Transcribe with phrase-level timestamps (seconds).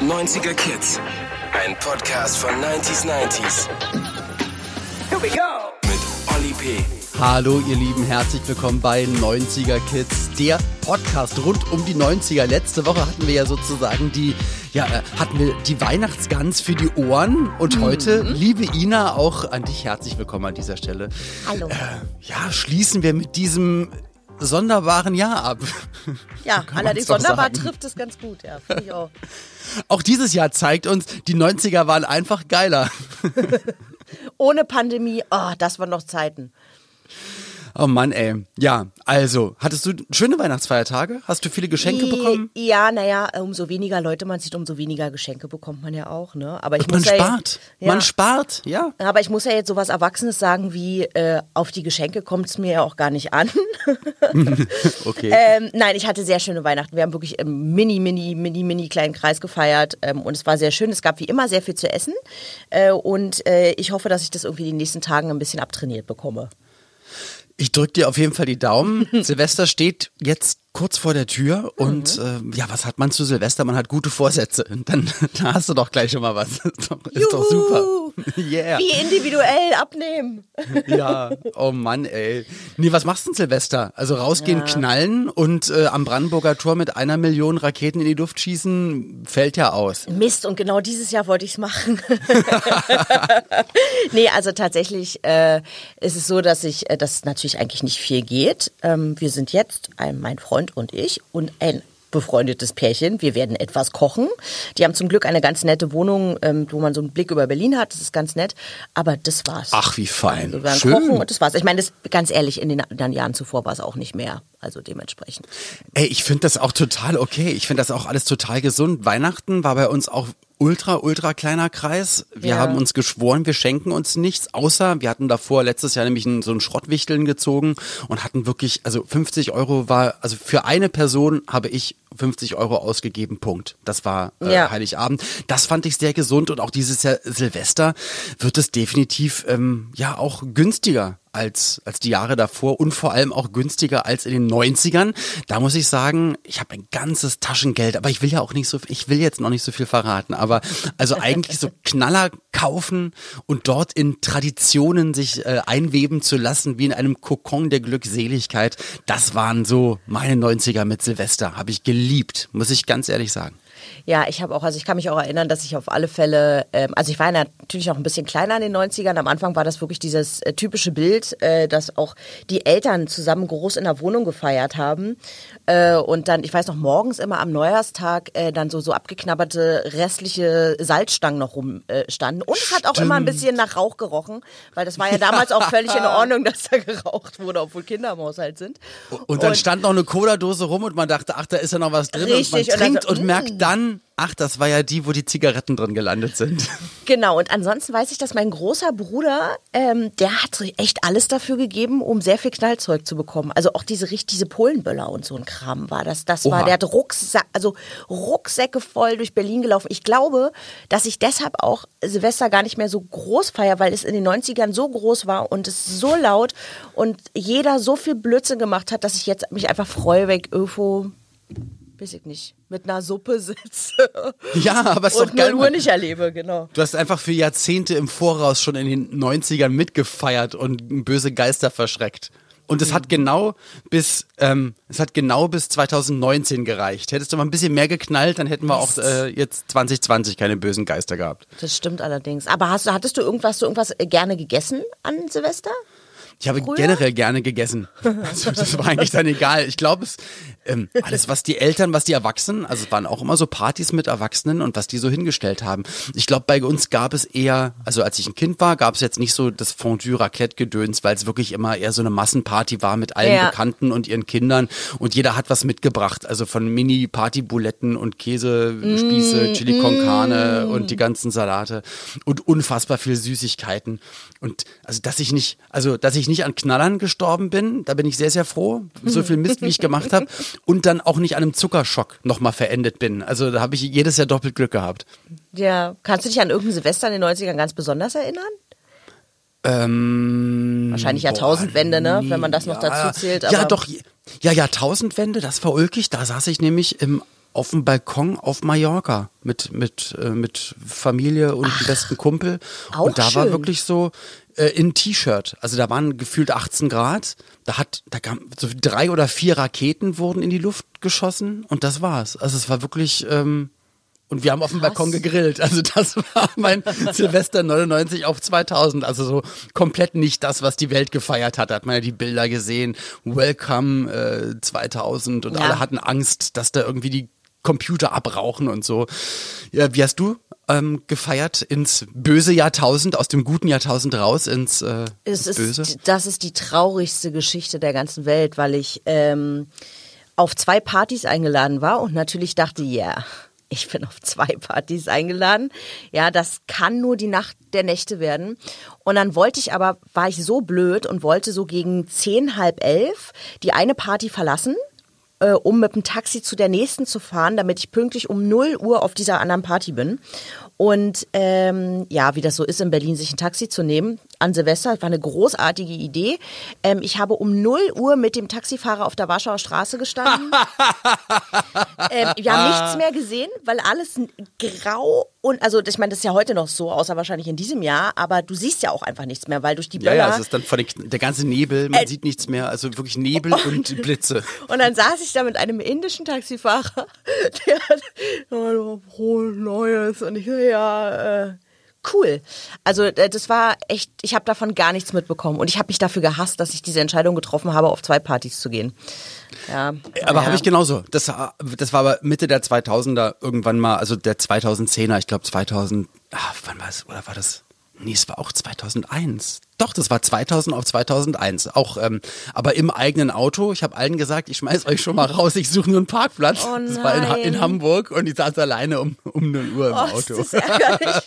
[0.00, 0.98] 90er Kids.
[1.52, 3.68] Ein Podcast von 90s 90s.
[5.08, 5.72] Here we go.
[5.84, 6.00] Mit
[6.34, 6.84] Olli P.
[7.20, 12.46] Hallo ihr Lieben, herzlich willkommen bei 90er Kids, der Podcast rund um die 90er.
[12.46, 14.34] Letzte Woche hatten wir ja sozusagen die,
[14.72, 17.82] ja, äh, hatten wir die Weihnachtsgans für die Ohren und Mhm.
[17.82, 21.10] heute, liebe Ina, auch an dich herzlich willkommen an dieser Stelle.
[21.46, 21.68] Hallo.
[21.68, 21.74] Äh,
[22.22, 23.90] ja, schließen wir mit diesem
[24.40, 25.58] sonderbaren Jahr ab.
[26.44, 27.54] ja, allerdings sonderbar sagen.
[27.54, 29.10] trifft es ganz gut, ja, finde ich auch.
[29.88, 32.90] Auch dieses Jahr zeigt uns, die 90er waren einfach geiler.
[34.36, 36.52] Ohne Pandemie, oh, das waren noch Zeiten.
[37.82, 38.44] Oh Mann, ey.
[38.58, 41.20] Ja, also, hattest du schöne Weihnachtsfeiertage?
[41.24, 42.50] Hast du viele Geschenke I- bekommen?
[42.54, 46.62] Ja, naja, umso weniger Leute man sieht, umso weniger Geschenke bekommt man ja auch, ne?
[46.62, 47.60] Aber ich Und man muss ja, spart.
[47.78, 48.92] Ja, Man spart, ja.
[48.98, 52.58] aber ich muss ja jetzt sowas Erwachsenes sagen wie, äh, auf die Geschenke kommt es
[52.58, 53.50] mir ja auch gar nicht an.
[55.06, 55.30] Okay.
[55.34, 56.94] ähm, nein, ich hatte sehr schöne Weihnachten.
[56.94, 60.58] Wir haben wirklich im mini, mini, mini, mini kleinen Kreis gefeiert ähm, und es war
[60.58, 60.90] sehr schön.
[60.90, 62.12] Es gab wie immer sehr viel zu essen
[62.68, 66.06] äh, und äh, ich hoffe, dass ich das irgendwie die nächsten Tagen ein bisschen abtrainiert
[66.06, 66.50] bekomme.
[67.60, 69.06] Ich drück dir auf jeden Fall die Daumen.
[69.22, 72.52] Silvester steht jetzt kurz vor der Tür und Mhm.
[72.52, 73.64] äh, ja, was hat man zu Silvester?
[73.64, 74.64] Man hat gute Vorsätze.
[74.84, 75.10] Dann
[75.42, 76.48] da hast du doch gleich schon mal was.
[76.64, 77.84] Ist doch, ist doch super.
[78.36, 78.78] Yeah.
[78.78, 80.44] Wie individuell abnehmen.
[80.88, 82.44] Ja, oh Mann, ey.
[82.76, 83.92] Nee, was machst du denn Silvester?
[83.94, 88.40] Also rausgehen, knallen und äh, am Brandenburger Tor mit einer Million Raketen in die Luft
[88.40, 90.06] schießen, fällt ja aus.
[90.08, 92.00] Mist, und genau dieses Jahr wollte ich es machen.
[94.12, 95.62] nee, also tatsächlich äh,
[96.00, 98.72] ist es so, dass ich, äh, dass natürlich eigentlich nicht viel geht.
[98.82, 103.22] Ähm, wir sind jetzt, ein, mein Freund und ich, und ein befreundetes Pärchen.
[103.22, 104.28] Wir werden etwas kochen.
[104.76, 107.46] Die haben zum Glück eine ganz nette Wohnung, ähm, wo man so einen Blick über
[107.46, 107.92] Berlin hat.
[107.92, 108.54] Das ist ganz nett.
[108.94, 109.70] Aber das war's.
[109.72, 110.46] Ach, wie fein.
[110.46, 110.92] Also wir werden Schön.
[110.92, 111.54] kochen und das war's.
[111.54, 114.42] Ich meine, das, ganz ehrlich, in den anderen Jahren zuvor war es auch nicht mehr.
[114.60, 115.46] Also dementsprechend.
[115.94, 117.50] Ey, ich finde das auch total okay.
[117.50, 119.04] Ich finde das auch alles total gesund.
[119.04, 120.28] Weihnachten war bei uns auch
[120.60, 122.26] ultra, ultra kleiner Kreis.
[122.34, 122.58] Wir Ja.
[122.58, 126.42] haben uns geschworen, wir schenken uns nichts, außer wir hatten davor letztes Jahr nämlich einen,
[126.42, 127.74] so einen Schrottwichteln gezogen
[128.08, 132.76] und hatten wirklich, also 50 Euro war, also für eine Person habe ich 50 Euro
[132.76, 133.76] ausgegeben, Punkt.
[133.84, 134.70] Das war äh, Ja.
[134.70, 135.22] Heiligabend.
[135.46, 137.94] Das fand ich sehr gesund und auch dieses Jahr Silvester
[138.38, 143.32] wird es definitiv ähm, ja auch günstiger als, als die Jahre davor und vor allem
[143.32, 145.14] auch günstiger als in den 90ern.
[145.46, 148.68] Da muss ich sagen, ich habe ein ganzes Taschengeld, aber ich will ja auch nicht
[148.68, 150.60] so, ich will jetzt noch nicht so viel verraten, aber
[150.98, 153.12] also eigentlich so Knaller kaufen
[153.46, 158.76] und dort in Traditionen sich äh, einweben zu lassen, wie in einem Kokon der Glückseligkeit,
[159.06, 163.59] das waren so meine 90er mit Silvester, habe ich geliebt, muss ich ganz ehrlich sagen.
[164.06, 166.66] Ja, ich habe auch, also ich kann mich auch erinnern, dass ich auf alle Fälle,
[166.72, 169.16] ähm, also ich war ja natürlich auch ein bisschen kleiner in den 90ern.
[169.16, 172.14] Am Anfang war das wirklich dieses äh, typische Bild, äh, dass auch
[172.48, 175.16] die Eltern zusammen groß in der Wohnung gefeiert haben.
[175.66, 179.92] Äh, und dann, ich weiß noch, morgens immer am Neujahrstag äh, dann so, so abgeknabberte
[179.92, 182.42] restliche Salzstangen noch rumstanden.
[182.42, 184.42] Äh, und es hat auch immer ein bisschen nach Rauch gerochen,
[184.74, 188.12] weil das war ja damals auch völlig in Ordnung, dass da geraucht wurde, obwohl Kinder
[188.12, 188.78] im Haushalt sind.
[189.26, 191.92] Und dann stand noch eine Cola-Dose rum und man dachte, ach, da ist ja noch
[191.92, 192.24] was drin.
[192.24, 193.26] Richtig, und und man dann trinkt so, und mm.
[193.26, 196.68] merkt dann, ach, das war ja die, wo die Zigaretten drin gelandet sind.
[197.06, 201.56] Genau, und ansonsten weiß ich, dass mein großer Bruder, ähm, der hat echt alles dafür
[201.56, 203.50] gegeben, um sehr viel Knallzeug zu bekommen.
[203.52, 206.24] Also auch diese richtig diese Polenböller und so ein Kram war das.
[206.24, 206.64] Das war, Oha.
[206.64, 207.74] der hat Rucksack, also
[208.08, 209.88] Rucksäcke voll durch Berlin gelaufen.
[209.90, 210.52] Ich glaube,
[210.88, 214.26] dass ich deshalb auch Silvester gar nicht mehr so groß feier, weil es in den
[214.26, 216.52] 90ern so groß war und es so laut
[216.94, 221.10] und jeder so viel Blödsinn gemacht hat, dass ich jetzt mich einfach freue, ich irgendwo,
[222.00, 223.94] weiß ich nicht, mit einer Suppe sitze.
[224.54, 225.52] Ja, aber es ist doch und geil.
[225.52, 226.68] 0 Uhr nicht erlebe, genau.
[226.72, 231.70] Du hast einfach für Jahrzehnte im Voraus schon in den 90ern mitgefeiert und böse Geister
[231.70, 232.30] verschreckt.
[232.70, 233.56] Und es hat genau
[233.90, 237.10] bis ähm, es hat genau bis 2019 gereicht.
[237.10, 240.56] Hättest du mal ein bisschen mehr geknallt, dann hätten wir auch äh, jetzt 2020 keine
[240.56, 241.48] bösen Geister gehabt.
[241.60, 242.46] Das stimmt allerdings.
[242.46, 245.72] Aber hast du, hattest du irgendwas, du irgendwas äh, gerne gegessen an Silvester?
[246.40, 246.76] Ich habe Früher?
[246.76, 247.86] generell gerne gegessen.
[248.30, 249.66] Also das war eigentlich dann egal.
[249.66, 250.16] Ich glaube, es
[250.64, 253.92] ähm, alles, was die Eltern, was die Erwachsenen, also es waren auch immer so Partys
[253.92, 255.82] mit Erwachsenen und was die so hingestellt haben.
[256.14, 259.00] Ich glaube, bei uns gab es eher, also als ich ein Kind war, gab es
[259.00, 263.16] jetzt nicht so das Fondue-Raclette-Gedöns, weil es wirklich immer eher so eine Massenparty war mit
[263.16, 263.50] allen Ja.
[263.50, 264.68] Bekannten und ihren Kindern
[264.98, 266.26] und jeder hat was mitgebracht.
[266.26, 271.82] Also von Mini-Party-Buletten und Käsespieße, Chili con Carne und die ganzen Salate
[272.24, 274.00] und unfassbar viel Süßigkeiten.
[274.40, 278.06] Und also, dass ich nicht, also, dass ich nicht an Knallern gestorben bin, da bin
[278.06, 278.82] ich sehr, sehr froh.
[279.04, 280.26] So viel Mist, wie ich gemacht habe.
[280.64, 283.22] Und dann auch nicht an einem Zuckerschock nochmal verendet bin.
[283.22, 285.04] Also, da habe ich jedes Jahr doppelt Glück gehabt.
[285.52, 285.96] Ja.
[286.02, 288.44] Kannst du dich an irgendein Silvester in den 90ern ganz besonders erinnern?
[289.62, 292.22] Ähm, Wahrscheinlich Jahrtausendwende, ne?
[292.24, 293.42] Wenn man das noch ja, dazu zählt.
[293.42, 293.86] ja, doch.
[294.40, 296.08] Ja, Jahrtausendwende, das war ulkig.
[296.08, 301.56] Da saß ich nämlich im auf dem Balkon auf Mallorca mit, mit, äh, mit Familie
[301.56, 302.60] und dem besten Kumpel.
[302.98, 303.52] und da war schön.
[303.52, 304.12] wirklich so
[304.56, 305.56] äh, in T-Shirt.
[305.60, 307.36] Also da waren gefühlt 18 Grad.
[307.64, 311.82] Da hat, da kam so drei oder vier Raketen wurden in die Luft geschossen und
[311.84, 312.36] das war's.
[312.36, 313.70] Also es war wirklich, ähm,
[314.28, 315.60] und wir haben auf dem Balkon gegrillt.
[315.60, 319.02] Also das war mein Silvester 99 auf 2000.
[319.04, 319.42] Also so
[319.74, 321.70] komplett nicht das, was die Welt gefeiert hat.
[321.72, 322.94] Da hat man ja die Bilder gesehen.
[323.24, 325.60] Welcome äh, 2000 und Ja.
[325.62, 327.28] alle hatten Angst, dass da irgendwie die
[327.62, 329.06] Computer abrauchen und so.
[329.72, 330.36] Ja, wie hast du
[330.68, 335.82] ähm, gefeiert ins böse Jahrtausend, aus dem guten Jahrtausend raus ins, äh, ins Böse?
[335.82, 339.68] ist, das ist die traurigste Geschichte der ganzen Welt, weil ich ähm,
[340.36, 343.24] auf zwei Partys eingeladen war und natürlich dachte, ja,
[343.72, 345.70] ich bin auf zwei Partys eingeladen.
[346.12, 348.58] Ja, das kann nur die Nacht der Nächte werden.
[349.04, 352.84] Und dann wollte ich aber, war ich so blöd und wollte so gegen zehn, halb
[352.84, 353.32] elf
[353.62, 354.74] die eine Party verlassen
[355.40, 358.76] äh, um mit dem Taxi zu der nächsten zu fahren, damit ich pünktlich um 0
[358.80, 360.20] Uhr auf dieser anderen Party bin.
[360.76, 364.54] Und ähm, ja, wie das so ist in Berlin, sich ein Taxi zu nehmen an
[364.54, 366.38] Silvester, war eine großartige Idee.
[366.82, 370.50] Ähm, ich habe um 0 Uhr mit dem Taxifahrer auf der Warschauer Straße gestanden.
[372.10, 374.18] ähm, wir haben nichts mehr gesehen, weil alles
[374.58, 377.80] grau und also ich meine, das ist ja heute noch so, außer wahrscheinlich in diesem
[377.80, 380.34] Jahr, aber du siehst ja auch einfach nichts mehr, weil durch die Ja, Böller ja,
[380.34, 383.52] es ist dann von der ganze Nebel, man Äh, sieht nichts mehr, also wirklich Nebel
[383.66, 384.42] und Blitze.
[384.68, 387.06] Und dann saß ich da mit einem indischen Taxifahrer,
[387.66, 388.00] der hat
[388.50, 390.20] oh, Neues.
[390.20, 391.54] Und ich so, ja, äh,
[392.12, 392.40] cool.
[392.84, 395.58] Also äh, das war echt, ich habe davon gar nichts mitbekommen.
[395.58, 398.60] Und ich habe mich dafür gehasst, dass ich diese Entscheidung getroffen habe, auf zwei Partys
[398.60, 398.92] zu gehen.
[399.68, 399.94] Ja,
[400.24, 400.46] Aber ja.
[400.46, 401.02] habe ich genauso.
[401.10, 401.32] Das,
[401.76, 406.38] das war aber Mitte der 2000er irgendwann mal, also der 2010er, ich glaube 2000, ah,
[406.64, 407.64] wann war es, oder war das?
[407.98, 409.60] Nee, es war auch 2001.
[409.80, 411.68] Doch, das war 2000 auf 2001.
[411.68, 412.20] Auch, ähm,
[412.54, 413.72] aber im eigenen Auto.
[413.72, 416.66] Ich habe allen gesagt, ich schmeiß euch schon mal raus, ich suche nur einen Parkplatz.
[416.66, 417.60] Oh das war in, Ha- in.
[417.60, 420.36] Hamburg und ich saß alleine um, um 0 Uhr im Oh, Auto.
[420.36, 421.22] das ist ärgerlich.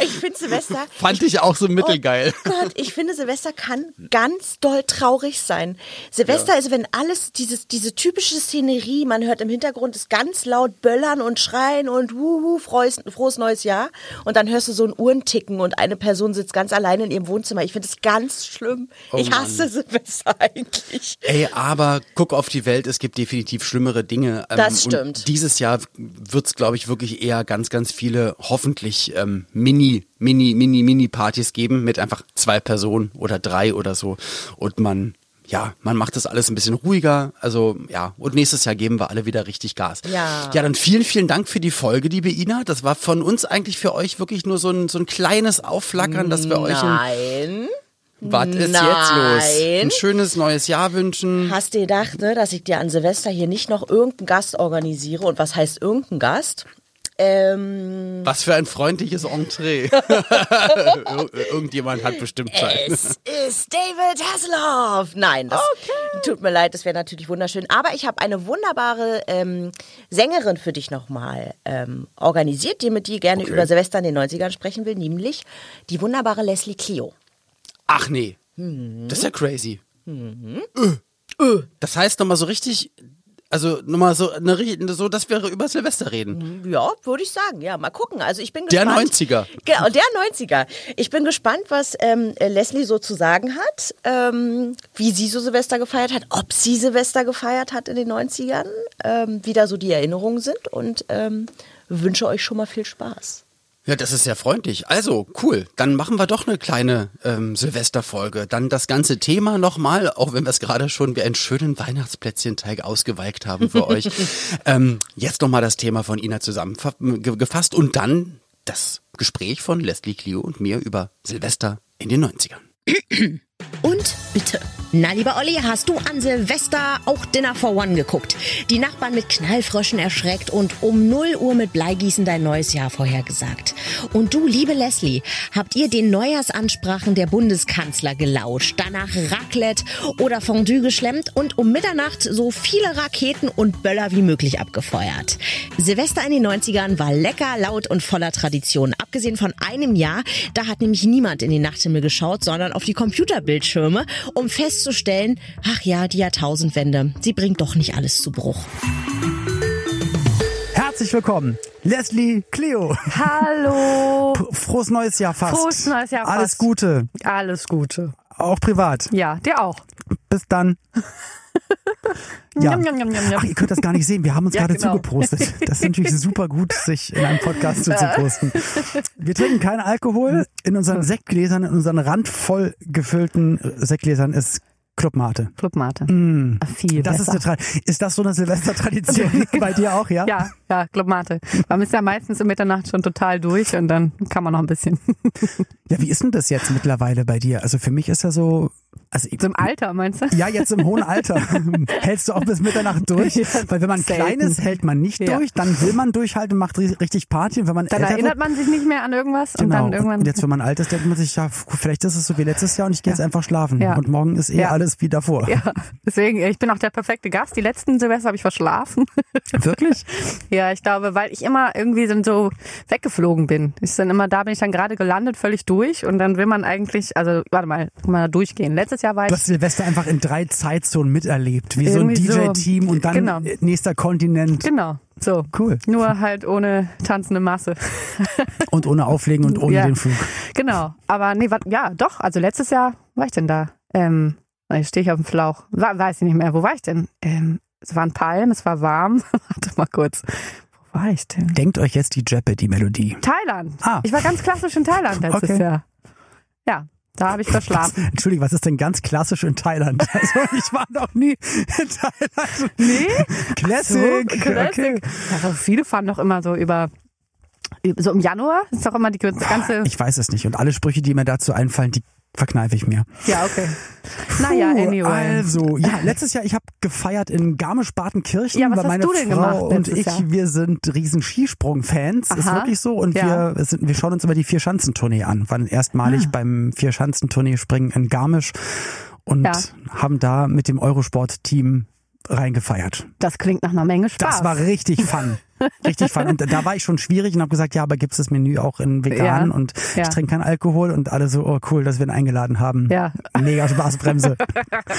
[0.00, 0.86] Ich finde Silvester.
[0.98, 2.32] Fand ich auch so mittelgeil.
[2.46, 5.76] Oh Gott, ich finde Silvester kann ganz doll traurig sein.
[6.10, 10.80] Silvester ist, wenn alles, dieses, diese typische Szenerie, man hört im Hintergrund ist ganz laut
[10.80, 13.90] böllern und schreien und wuhu, frohes, frohes neues Jahr.
[14.24, 17.26] Und dann hörst du so ein Uhrenticken und eine Person sitzt ganz alleine in ihrem
[17.28, 17.62] Wohnzimmer.
[17.62, 18.88] Ich finde es ganz schlimm.
[19.12, 19.40] Oh ich Mann.
[19.40, 21.14] hasse Silvester eigentlich.
[21.20, 24.46] Ey, aber guck auf die Welt, es gibt definitiv schlimmere Dinge.
[24.50, 25.28] Ähm, Das und stimmt.
[25.28, 30.54] dieses Jahr wird es, glaube ich, wirklich eher ganz, ganz viele, hoffentlich ähm, Mini, Mini,
[30.54, 34.16] Mini, Mini-Partys geben mit einfach zwei Personen oder drei oder so.
[34.56, 35.14] Und man,
[35.50, 37.32] ja, man macht das alles ein bisschen ruhiger.
[37.40, 40.02] Also ja, und nächstes Jahr geben wir alle wieder richtig Gas.
[40.10, 40.50] Ja.
[40.52, 42.62] Ja, dann vielen, vielen Dank für die Folge, liebe Ina.
[42.64, 46.30] Das war von uns eigentlich für euch wirklich nur so ein, so ein kleines Aufflackern,
[46.30, 47.68] dass wir euch ein, Nein.
[48.20, 49.10] was ist jetzt los?
[49.10, 49.80] Nein.
[49.82, 51.50] Ein schönes neues Jahr wünschen.
[51.50, 55.24] Hast du gedacht, ne, dass ich dir an Silvester hier nicht noch irgendeinen Gast organisiere?
[55.26, 56.66] Und was heißt irgendein Gast?
[57.22, 59.84] Ähm, Was für ein freundliches Entree.
[59.92, 62.88] Ir irgendjemand hat bestimmt Zeit.
[62.88, 63.18] Es
[63.48, 65.14] ist David Hasselhoff.
[65.16, 65.60] Nein, das
[66.24, 67.66] tut mir leid, das wäre natürlich wunderschön.
[67.68, 69.70] Aber ich habe eine wunderbare ähm,
[70.08, 73.52] Sängerin für dich nochmal ähm, organisiert, die mit dir gerne Okay.
[73.52, 75.42] über Silvester in den 90ern sprechen will, nämlich
[75.90, 77.12] die wunderbare Leslie Clio.
[77.86, 78.36] Ach nee.
[78.56, 79.80] Das ist ja crazy.
[80.06, 81.58] Äh.
[81.80, 82.90] Das heißt nochmal so richtig,
[83.50, 84.56] also nochmal so, eine,
[84.94, 86.62] so, dass wir über Silvester reden.
[86.70, 87.60] Ja, würde ich sagen.
[87.60, 88.22] Ja, mal gucken.
[88.22, 89.12] Also ich bin Der gespannt.
[89.12, 89.46] 90er.
[89.64, 90.02] Genau, der
[90.32, 90.66] 90er.
[90.96, 95.80] Ich bin gespannt, was ähm, Leslie so zu sagen hat, ähm, wie sie so Silvester
[95.80, 98.66] gefeiert hat, ob sie Silvester gefeiert hat in den 90ern,
[99.02, 101.46] ähm, wie da so die Erinnerungen sind und ähm,
[101.88, 103.44] wünsche euch schon mal viel Spaß.
[103.90, 104.86] Ja, das ist sehr freundlich.
[104.86, 105.66] Also, cool.
[105.74, 108.46] Dann machen wir doch eine kleine ähm, Silvesterfolge.
[108.46, 112.84] Dann das ganze Thema nochmal, auch wenn wir es gerade schon wie einen schönen Weihnachtsplätzchenteig
[112.84, 114.08] ausgeweicht haben für euch.
[114.64, 120.40] Ähm, jetzt nochmal das Thema von Ina zusammengefasst und dann das Gespräch von Leslie Clio
[120.40, 122.60] und mir über Silvester in den 90ern.
[123.82, 124.60] Und bitte.
[124.92, 128.36] Na, lieber Olli, hast du an Silvester auch Dinner for One geguckt?
[128.70, 133.76] Die Nachbarn mit Knallfröschen erschreckt und um 0 Uhr mit Bleigießen dein neues Jahr vorhergesagt.
[134.12, 135.22] Und du, liebe Leslie,
[135.54, 139.84] habt ihr den Neujahrsansprachen der Bundeskanzler gelauscht, danach Raclette
[140.18, 145.38] oder Fondue geschlemmt und um Mitternacht so viele Raketen und Böller wie möglich abgefeuert.
[145.78, 148.94] Silvester in den 90ern war lecker, laut und voller Tradition.
[148.98, 152.92] Abgesehen von einem Jahr, da hat nämlich niemand in den Nachthimmel geschaut, sondern auf die
[152.92, 154.04] Computerbildschirme,
[154.34, 154.48] um
[154.80, 158.64] festzustellen, ach ja, die Jahrtausendwende, sie bringt doch nicht alles zu Bruch.
[160.72, 162.96] Herzlich willkommen, Leslie Cleo.
[162.96, 164.32] Hallo.
[164.52, 165.54] Frohes neues Jahr fast.
[165.60, 166.58] Frohes neues Jahr Alles fast.
[166.58, 168.14] Gute, Alles Gute.
[168.38, 169.08] auch privat.
[169.12, 169.76] Ja, dir auch.
[170.30, 170.76] Bis dann.
[172.56, 172.76] Ja.
[172.76, 173.40] Njam, njam, njam, njam, njam.
[173.40, 174.24] Ach, ihr könnt das gar nicht sehen.
[174.24, 174.92] Wir haben uns Ja, gerade genau.
[174.96, 175.40] zugepostet.
[175.68, 178.52] Das ist natürlich super gut, sich in einem Podcast zuzuposten.
[179.16, 180.46] Wir trinken keinen Alkohol.
[180.64, 184.60] In unseren Sektgläsern, in unseren randvoll gefüllten Sektgläsern ist
[184.96, 185.48] Clubmate.
[185.56, 186.04] Clubmate.
[186.04, 187.02] Ah, Viel Mm.
[187.02, 187.22] Das besser.
[187.22, 187.56] ist, eine Tra
[187.86, 190.26] ist das so eine Silvestertradition bei dir auch, ja?
[190.26, 191.40] ja, ja, Clubmate.
[191.68, 194.66] Man ist ja meistens um Mitternacht schon total durch und dann kann man noch ein
[194.66, 194.98] bisschen.
[195.88, 197.64] Ja, wie ist denn das jetzt mittlerweile bei dir?
[197.64, 198.70] Also für mich ist ja so,
[199.10, 200.26] also ich, im Alter, meinst du?
[200.36, 201.34] ja, jetzt im hohen Alter.
[202.00, 203.34] Hältst du auch bis Mitternacht durch?
[203.36, 204.22] Ja, Weil wenn man selten.
[204.24, 205.36] klein ist, hält man nicht Ja.
[205.36, 207.60] durch, dann will man durchhalten, macht ri- richtig Party.
[207.62, 209.84] Und wenn man Dann erinnert wird, man sich nicht mehr an irgendwas und Genau.
[209.84, 210.20] dann irgendwann.
[210.20, 212.44] Und jetzt, wenn man alt ist, denkt man sich, ja, vielleicht ist es so wie
[212.44, 213.80] letztes Jahr und ich gehe jetzt einfach schlafen.
[213.80, 213.96] Ja.
[213.96, 214.70] Und morgen ist eh Ja.
[214.70, 215.48] alles wie davor.
[215.48, 215.60] ja,
[216.06, 217.56] deswegen, ich bin auch der perfekte Gast.
[217.56, 219.06] Die letzten Silvester habe ich verschlafen.
[219.52, 220.04] Wirklich?
[220.50, 222.50] Ja, ich glaube, weil ich immer irgendwie so-
[222.88, 223.72] weggeflogen bin.
[223.80, 226.64] Ich dann immer, da bin ich dann gerade gelandet, völlig durch und dann will man
[226.64, 228.74] eigentlich, also warte mal, mal durchgehen.
[228.74, 231.78] Letztes Jahr war Du ich hast Silvester einfach in drei Zeitzonen miterlebt.
[231.78, 232.40] Wie so ein Irgendwie so.
[232.52, 233.40] DJ-Team und dann Genau.
[233.60, 234.62] nächster Kontinent.
[234.64, 235.44] genau so.
[235.58, 235.78] Cool.
[235.86, 237.74] Nur halt ohne tanzende Masse.
[238.70, 239.84] Und ohne Auflegen und ohne Ja.
[239.86, 240.14] den Flug.
[240.54, 240.94] Genau.
[241.08, 242.20] Aber nee, wat, ja, doch.
[242.20, 243.68] Also letztes Jahr war ich denn da.
[243.92, 244.36] Ähm,
[244.72, 245.64] jetzt stehe ich auf dem Flauch.
[245.72, 246.54] Weiß ich nicht mehr.
[246.54, 247.08] Wo war ich denn?
[247.20, 249.22] Ähm, es waren Palmen, es war warm.
[249.32, 250.22] Warte mal kurz.
[250.92, 251.48] Wo war ich denn?
[251.48, 253.16] Denkt euch jetzt die Jeopardy-Melodie.
[253.20, 253.74] Thailand.
[253.82, 254.00] Ah.
[254.04, 255.60] Ich war ganz klassisch in Thailand letztes Okay.
[255.60, 255.84] Jahr.
[256.66, 256.86] Ja,
[257.16, 258.04] da habe ich verschlafen.
[258.10, 260.04] Entschuldigung, was ist denn ganz klassisch in Thailand?
[260.12, 262.72] Also ich war noch nie in Thailand.
[262.78, 263.06] Nee?
[263.56, 264.30] Classic.
[264.30, 265.02] So, Classic.
[265.32, 266.90] Also viele fahren doch immer so über,
[267.96, 270.46] so im Januar ist doch immer die ganze, Ich weiß es nicht.
[270.46, 272.02] Und alle Sprüche, die mir dazu einfallen, die
[272.36, 273.04] verkneife ich mir.
[273.26, 273.66] ja, okay.
[274.40, 275.02] Naja, anyway.
[275.38, 279.12] Also, ja, letztes Jahr, ich habe gefeiert in Garmisch-Partenkirchen, Ja, was weil hast meine du
[279.12, 280.22] denn Frau gemacht und ich, Jahr?
[280.26, 282.94] wir sind riesen Skisprung-Fans, ist wirklich so.
[282.96, 283.54] Und Ja.
[283.56, 286.30] wir, sind, wir schauen uns immer die Vier-Schanzentournee an, waren erstmalig Ah.
[286.32, 288.52] beim Vier-Schanzentournee springen in Garmisch
[289.24, 289.52] und Ja.
[289.90, 291.86] haben da mit dem Eurosport-Team
[292.28, 293.06] reingefeiert.
[293.18, 294.36] Das klingt nach einer Menge Spaß.
[294.36, 295.36] Das war richtig fun.
[295.86, 296.26] Richtig fun.
[296.26, 298.80] Und da war ich schon schwierig und habe gesagt, ja, aber gibt's das Menü auch
[298.80, 300.02] in vegan Ja, und ja.
[300.02, 302.88] ich trinke keinen Alkohol und alle so, oh cool, dass wir ihn eingeladen haben.
[302.90, 303.12] Ja.
[303.40, 304.36] Mega Spaßbremse.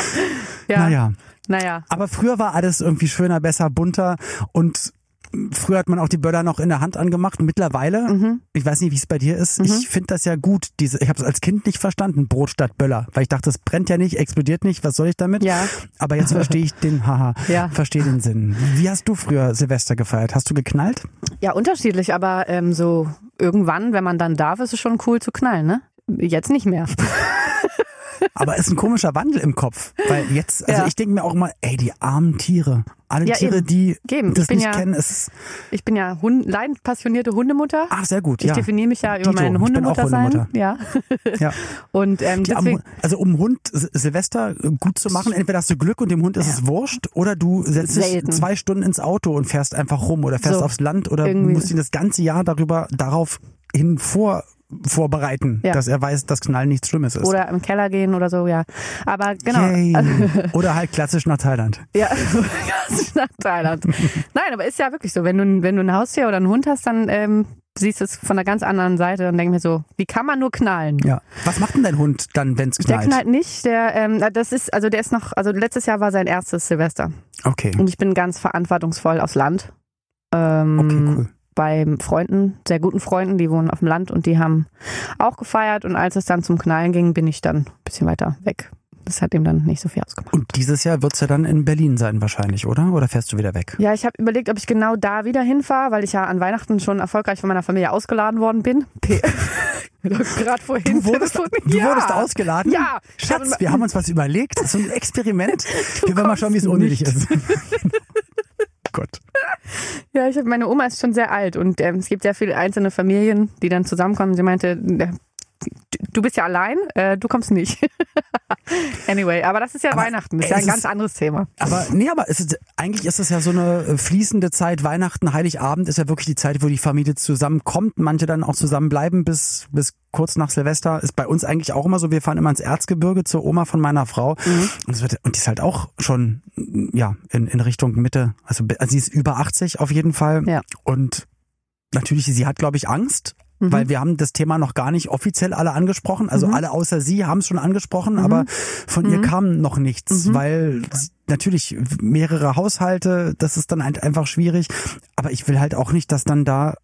[0.68, 0.80] ja.
[0.80, 1.14] Naja.
[1.48, 1.84] Naja.
[1.90, 4.16] Aber früher war alles irgendwie schöner, besser, bunter
[4.52, 4.94] und
[5.54, 7.42] früher hat man auch die Böller noch in der Hand angemacht.
[7.42, 8.42] Mittlerweile, Mhm.
[8.54, 10.68] ich weiß nicht, wie es bei dir ist, ich finde das ja gut.
[10.80, 13.58] Diese, ich habe es als Kind nicht verstanden, Brot statt Böller, weil ich dachte, es
[13.58, 15.44] brennt ja nicht, explodiert nicht, was soll ich damit?
[15.44, 15.66] Ja.
[16.00, 17.70] Aber jetzt verstehe ich den, haha, Ja.
[17.70, 18.56] verstehe den Sinn.
[18.76, 20.36] Wie hast du früher Silvester gefeiert?
[20.36, 21.04] Hast du geknallt?
[21.42, 23.08] Ja, unterschiedlich, aber ähm, so
[23.40, 25.82] irgendwann, wenn man dann darf, ist es schon cool zu knallen, ne?
[26.08, 26.86] Jetzt nicht mehr.
[28.34, 30.88] Aber es ist ein komischer Wandel im Kopf, weil jetzt, also Ja.
[30.88, 33.68] ich denke mir auch mal, ey, die armen Tiere, alle Ja, Tiere, eben.
[33.68, 34.34] die Eben.
[34.34, 35.32] das Ich bin nicht ja- kennen, ist,
[35.70, 37.88] Ich bin ja Hund, leidenspassionierte Hundemutter.
[37.90, 38.54] ach, sehr gut, ich ja.
[38.54, 40.48] definiere mich ja über Dito, mein ich bin auch Hundemutter sein.
[40.54, 40.78] Ja.
[41.40, 41.52] ja.
[41.92, 45.76] Und ähm, Die deswegen, also um Hund Sil- Silvester gut zu machen, entweder hast du
[45.76, 49.36] Glück und dem Hund ist es wurscht, oder du setzt dich zwei Stunden ins Auto
[49.36, 51.54] und fährst einfach rum oder fährst So, aufs Land oder irgendwie.
[51.54, 53.40] musst ihn das ganze Jahr darüber darauf
[53.76, 54.44] hin vor
[54.88, 55.74] vorbereiten, Ja.
[55.74, 57.26] dass er weiß, dass Knallen nichts Schlimmes ist.
[57.26, 58.64] oder im Keller gehen oder so, ja.
[59.06, 59.62] Aber genau.
[59.68, 59.96] Yay.
[60.54, 61.82] Oder halt klassisch nach Thailand.
[61.96, 62.08] Ja,
[62.88, 63.86] ganz nach Thailand.
[64.34, 65.24] Nein, aber ist ja wirklich so.
[65.24, 67.46] Wenn du, wenn du ein Haustier oder einen Hund hast, dann ähm,
[67.78, 70.40] siehst du es von einer ganz anderen Seite und denk mir so, wie kann man
[70.40, 70.98] nur knallen?
[71.00, 71.22] Ja.
[71.46, 73.10] Was macht denn dein Hund dann, wenn es Der knallt?
[73.10, 76.28] knallt nicht, der, ähm, das ist, also der ist noch, also letztes Jahr war sein
[76.28, 77.12] erstes Silvester.
[77.44, 77.72] Okay.
[77.78, 79.72] Und ich bin ganz verantwortungsvoll aufs Land.
[80.34, 81.30] Ähm, Okay, cool.
[81.56, 84.68] Bei Freunden, sehr guten Freunden, die wohnen auf dem Land und die haben
[85.20, 85.84] auch gefeiert.
[85.86, 88.72] Und als es dann zum Knallen ging, bin ich dann ein bisschen weiter weg.
[89.04, 90.32] Das hat ihm dann nicht so viel ausgemacht.
[90.34, 92.94] Und dieses Jahr wird's ja dann in Berlin sein wahrscheinlich, oder?
[92.94, 93.76] Oder fährst du wieder weg?
[93.80, 96.80] Ja, ich habe überlegt, ob ich genau da wieder hinfahre, weil ich ja an Weihnachten
[96.80, 98.86] schon erfolgreich von meiner Familie ausgeladen worden bin.
[100.04, 100.84] Gerade vorhin.
[101.02, 101.90] Du wurdest, du telefoniert.
[101.90, 102.16] wurdest Ja.
[102.16, 102.72] ausgeladen?
[102.72, 103.00] Ja.
[103.18, 104.60] Schatz, wir haben uns was überlegt.
[104.68, 105.64] So ein Experiment.
[106.06, 107.02] wir werden mal schauen, wie es nicht.
[107.04, 107.28] ist.
[108.92, 109.20] Gott.
[110.14, 112.58] Ja, ich hab, meine Oma ist schon sehr alt und ähm, es gibt sehr viele
[112.58, 114.34] einzelne Familien, die dann zusammenkommen.
[114.36, 115.08] Sie meinte, äh,
[116.14, 117.80] du bist ja allein, äh, du kommst nicht.
[119.08, 121.48] anyway, aber das ist ja Aber, Weihnachten, das ist ja ein ganz ist- anderes Thema.
[121.60, 124.84] Aber nee, aber ist, eigentlich ist es ja so eine äh, fließende Zeit.
[124.84, 127.98] Weihnachten, Heiligabend ist ja wirklich die Zeit, wo die Familie zusammenkommt.
[127.98, 131.02] Manche dann auch zusammenbleiben bis, bis kurz nach Silvester.
[131.02, 132.12] Ist bei uns eigentlich auch immer so.
[132.12, 134.32] Wir fahren immer ins Erzgebirge zur Oma von meiner Frau.
[134.88, 136.42] Und, es wird, und die ist halt auch schon,
[136.94, 138.34] ja, in, in Richtung Mitte.
[138.46, 140.44] Also, also sie ist über 80 auf jeden Fall.
[140.48, 140.62] Ja.
[140.84, 141.28] Und
[141.94, 143.36] natürlich, sie hat, glaube ich, Angst.
[143.62, 146.30] Weil wir haben das Thema noch gar nicht offiziell alle angesprochen.
[146.30, 148.46] Also alle außer sie haben es schon angesprochen, aber
[148.88, 154.26] von ihr kam noch nichts, weil s- natürlich mehrere Haushalte, das ist dann halt einfach
[154.28, 154.68] schwierig.
[155.16, 156.76] Aber ich will halt auch nicht, dass dann da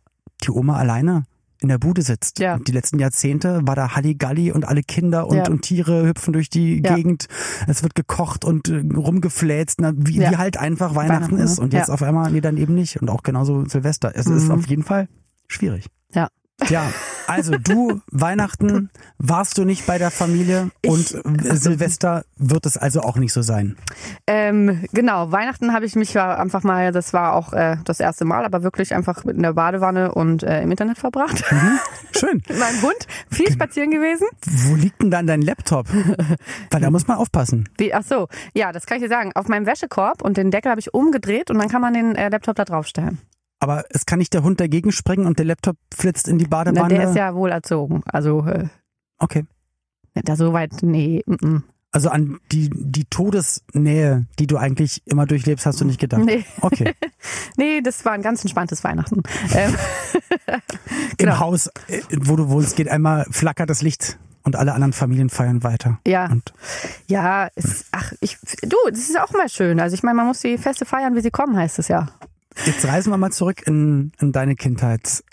[0.44, 1.24] die Oma alleine
[1.60, 2.38] in der Bude sitzt.
[2.38, 2.60] Ja.
[2.60, 5.48] Die letzten Jahrzehnte war da Halligalli und alle Kinder und, Ja.
[5.50, 6.94] und Tiere hüpfen durch die Ja.
[6.94, 7.26] Gegend.
[7.66, 10.30] Es wird gekocht und äh, rumgefläzt, na, wie, Ja.
[10.32, 11.58] wie halt einfach Weihnachten, Weihnachten, ist.
[11.58, 11.64] ne?
[11.64, 13.02] Und jetzt auf einmal, nee, dann eben nicht.
[13.02, 14.12] Und auch genauso Silvester.
[14.14, 14.52] Es ist Mhm.
[14.52, 15.08] auf jeden Fall
[15.48, 15.88] schwierig.
[16.14, 16.28] Ja.
[16.70, 16.92] Ja,
[17.28, 23.02] also du, Weihnachten warst du nicht bei der Familie und äh, Silvester wird es also
[23.02, 23.78] auch nicht so sein.
[24.26, 28.44] Ähm, genau, Weihnachten habe ich mich einfach mal, das war auch äh, das erste Mal,
[28.44, 31.44] aber wirklich einfach in der Badewanne und äh, im Internet verbracht.
[32.18, 32.42] Schön.
[32.50, 33.08] Mit meinem Hund.
[33.30, 34.28] Viel spazieren gewesen.
[34.46, 35.88] Wo liegt denn dann dein Laptop?
[36.72, 37.70] Weil da muss man aufpassen.
[37.78, 39.32] Wie, ach so, ja, das kann ich dir sagen.
[39.36, 42.30] Auf meinem Wäschekorb und den Deckel habe ich umgedreht und dann kann man den äh,
[42.30, 43.20] Laptop da draufstellen.
[43.60, 46.64] Aber es kann nicht der Hund dagegen springen und der Laptop flitzt in die Na,
[46.64, 46.94] Badewanne.
[46.94, 48.04] der ist ja wohl erzogen.
[48.06, 48.68] Also äh,
[49.18, 49.46] okay.
[50.14, 51.24] da so weit, nee.
[51.26, 51.62] Mm -mm.
[51.92, 56.22] Also an die, die Todesnähe, die du eigentlich immer durchlebst, hast du nicht gedacht.
[56.24, 56.46] Nee.
[56.62, 56.94] Okay.
[57.58, 59.24] nee, das war ein ganz entspanntes Weihnachten.
[59.56, 59.74] Ähm,
[60.48, 60.62] Im
[61.18, 61.40] Genau.
[61.40, 65.64] Haus, äh, wo du wohnst, geht einmal flackert das Licht und alle anderen Familien feiern
[65.64, 66.00] weiter.
[66.06, 66.54] ja, Und
[67.08, 69.80] ja, es, ach, ich, du, das ist auch mal schön.
[69.80, 72.10] Also ich meine, man muss die Feste feiern, wie sie kommen, heißt es ja.
[72.66, 75.24] Jetzt reisen wir mal zurück in, in deine Kindheit.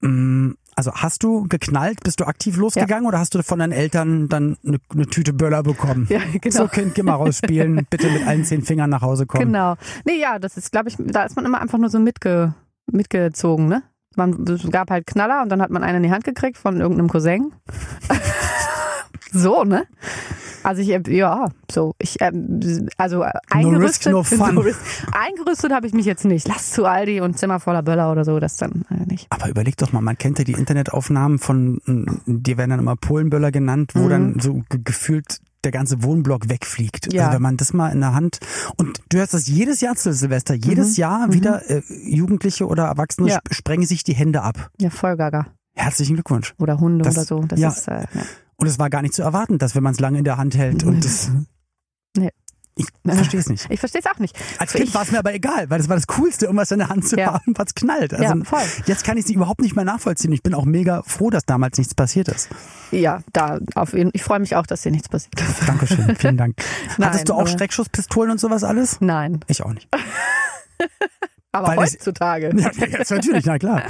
[0.00, 2.00] Mm, Also hast du geknallt?
[2.04, 5.62] Bist du aktiv losgegangen oder hast du von deinen Eltern dann eine, eine Tüte Böller
[5.62, 6.06] bekommen?
[6.10, 6.54] Ja, genau.
[6.56, 9.46] So Kind, geh mal rausspielen, bitte mit allen zehn Fingern nach Hause kommen.
[9.46, 9.76] Genau.
[10.04, 12.54] Nee, ja, das ist, glaube ich, da ist man immer einfach nur so mitge,
[12.92, 13.82] mitgezogen, ne?
[14.16, 16.80] Man, es gab halt Knaller und dann hat man einen in die Hand gekriegt von
[16.80, 17.52] irgendeinem Cousin.
[19.32, 19.86] So, ne?
[20.62, 24.36] Also ich, ja, so, ich, ähm, also äh, No risk, eingerüstet, no so
[25.12, 26.48] eingerüstet habe ich mich jetzt nicht.
[26.48, 29.26] Lass zu Aldi und Zimmer voller Böller oder so, das dann äh, nicht.
[29.30, 32.96] Aber überleg doch mal, man kennt ja die Internetaufnahmen von, mm, die werden dann immer
[32.96, 34.10] Polenböller genannt, wo Mhm.
[34.10, 37.12] dann so ge- gefühlt der ganze Wohnblock wegfliegt.
[37.12, 37.24] Ja.
[37.26, 38.38] Also wenn man das mal in der Hand
[38.76, 43.26] und du hörst das jedes Jahr zu Silvester, jedes Jahr wieder äh, Jugendliche oder Erwachsene
[43.26, 43.30] Mhm.
[43.30, 43.38] Ja.
[43.42, 44.70] sp- sprengen sich die Hände ab.
[44.80, 45.46] Ja, Vollgaga.
[45.74, 46.54] Herzlichen Glückwunsch.
[46.58, 47.40] Oder Hunde Das- oder so.
[47.46, 47.68] Das ja.
[47.68, 48.22] ist, äh, ja.
[48.58, 50.56] Und es war gar nicht zu erwarten, dass wenn man es lange in der Hand
[50.56, 51.30] hält und das.
[52.16, 52.30] Nee.
[52.78, 53.66] Ich verstehe es nicht.
[53.70, 54.34] Ich verstehe es auch nicht.
[54.58, 56.78] Als Kind Ich- war es mir aber egal, weil das war das Coolste, irgendwas in
[56.78, 57.34] der Hand zu Ja.
[57.34, 58.12] haben, was knallt.
[58.14, 58.62] Also Ja, voll.
[58.86, 60.32] jetzt kann ich es überhaupt nicht mehr nachvollziehen.
[60.32, 62.48] Ich bin auch mega froh, dass damals nichts passiert ist.
[62.90, 65.56] Ja, da auf jeden Ich freue mich auch, dass dir nichts passiert ist.
[65.68, 66.56] Dankeschön, vielen Dank.
[66.98, 69.00] Nein, Hattest du auch aber- Streckschusspistolen und sowas alles?
[69.00, 69.40] Nein.
[69.46, 69.88] Ich auch nicht.
[71.52, 72.50] Aber Weil heutzutage.
[72.54, 73.82] Ja, jetzt natürlich, na klar.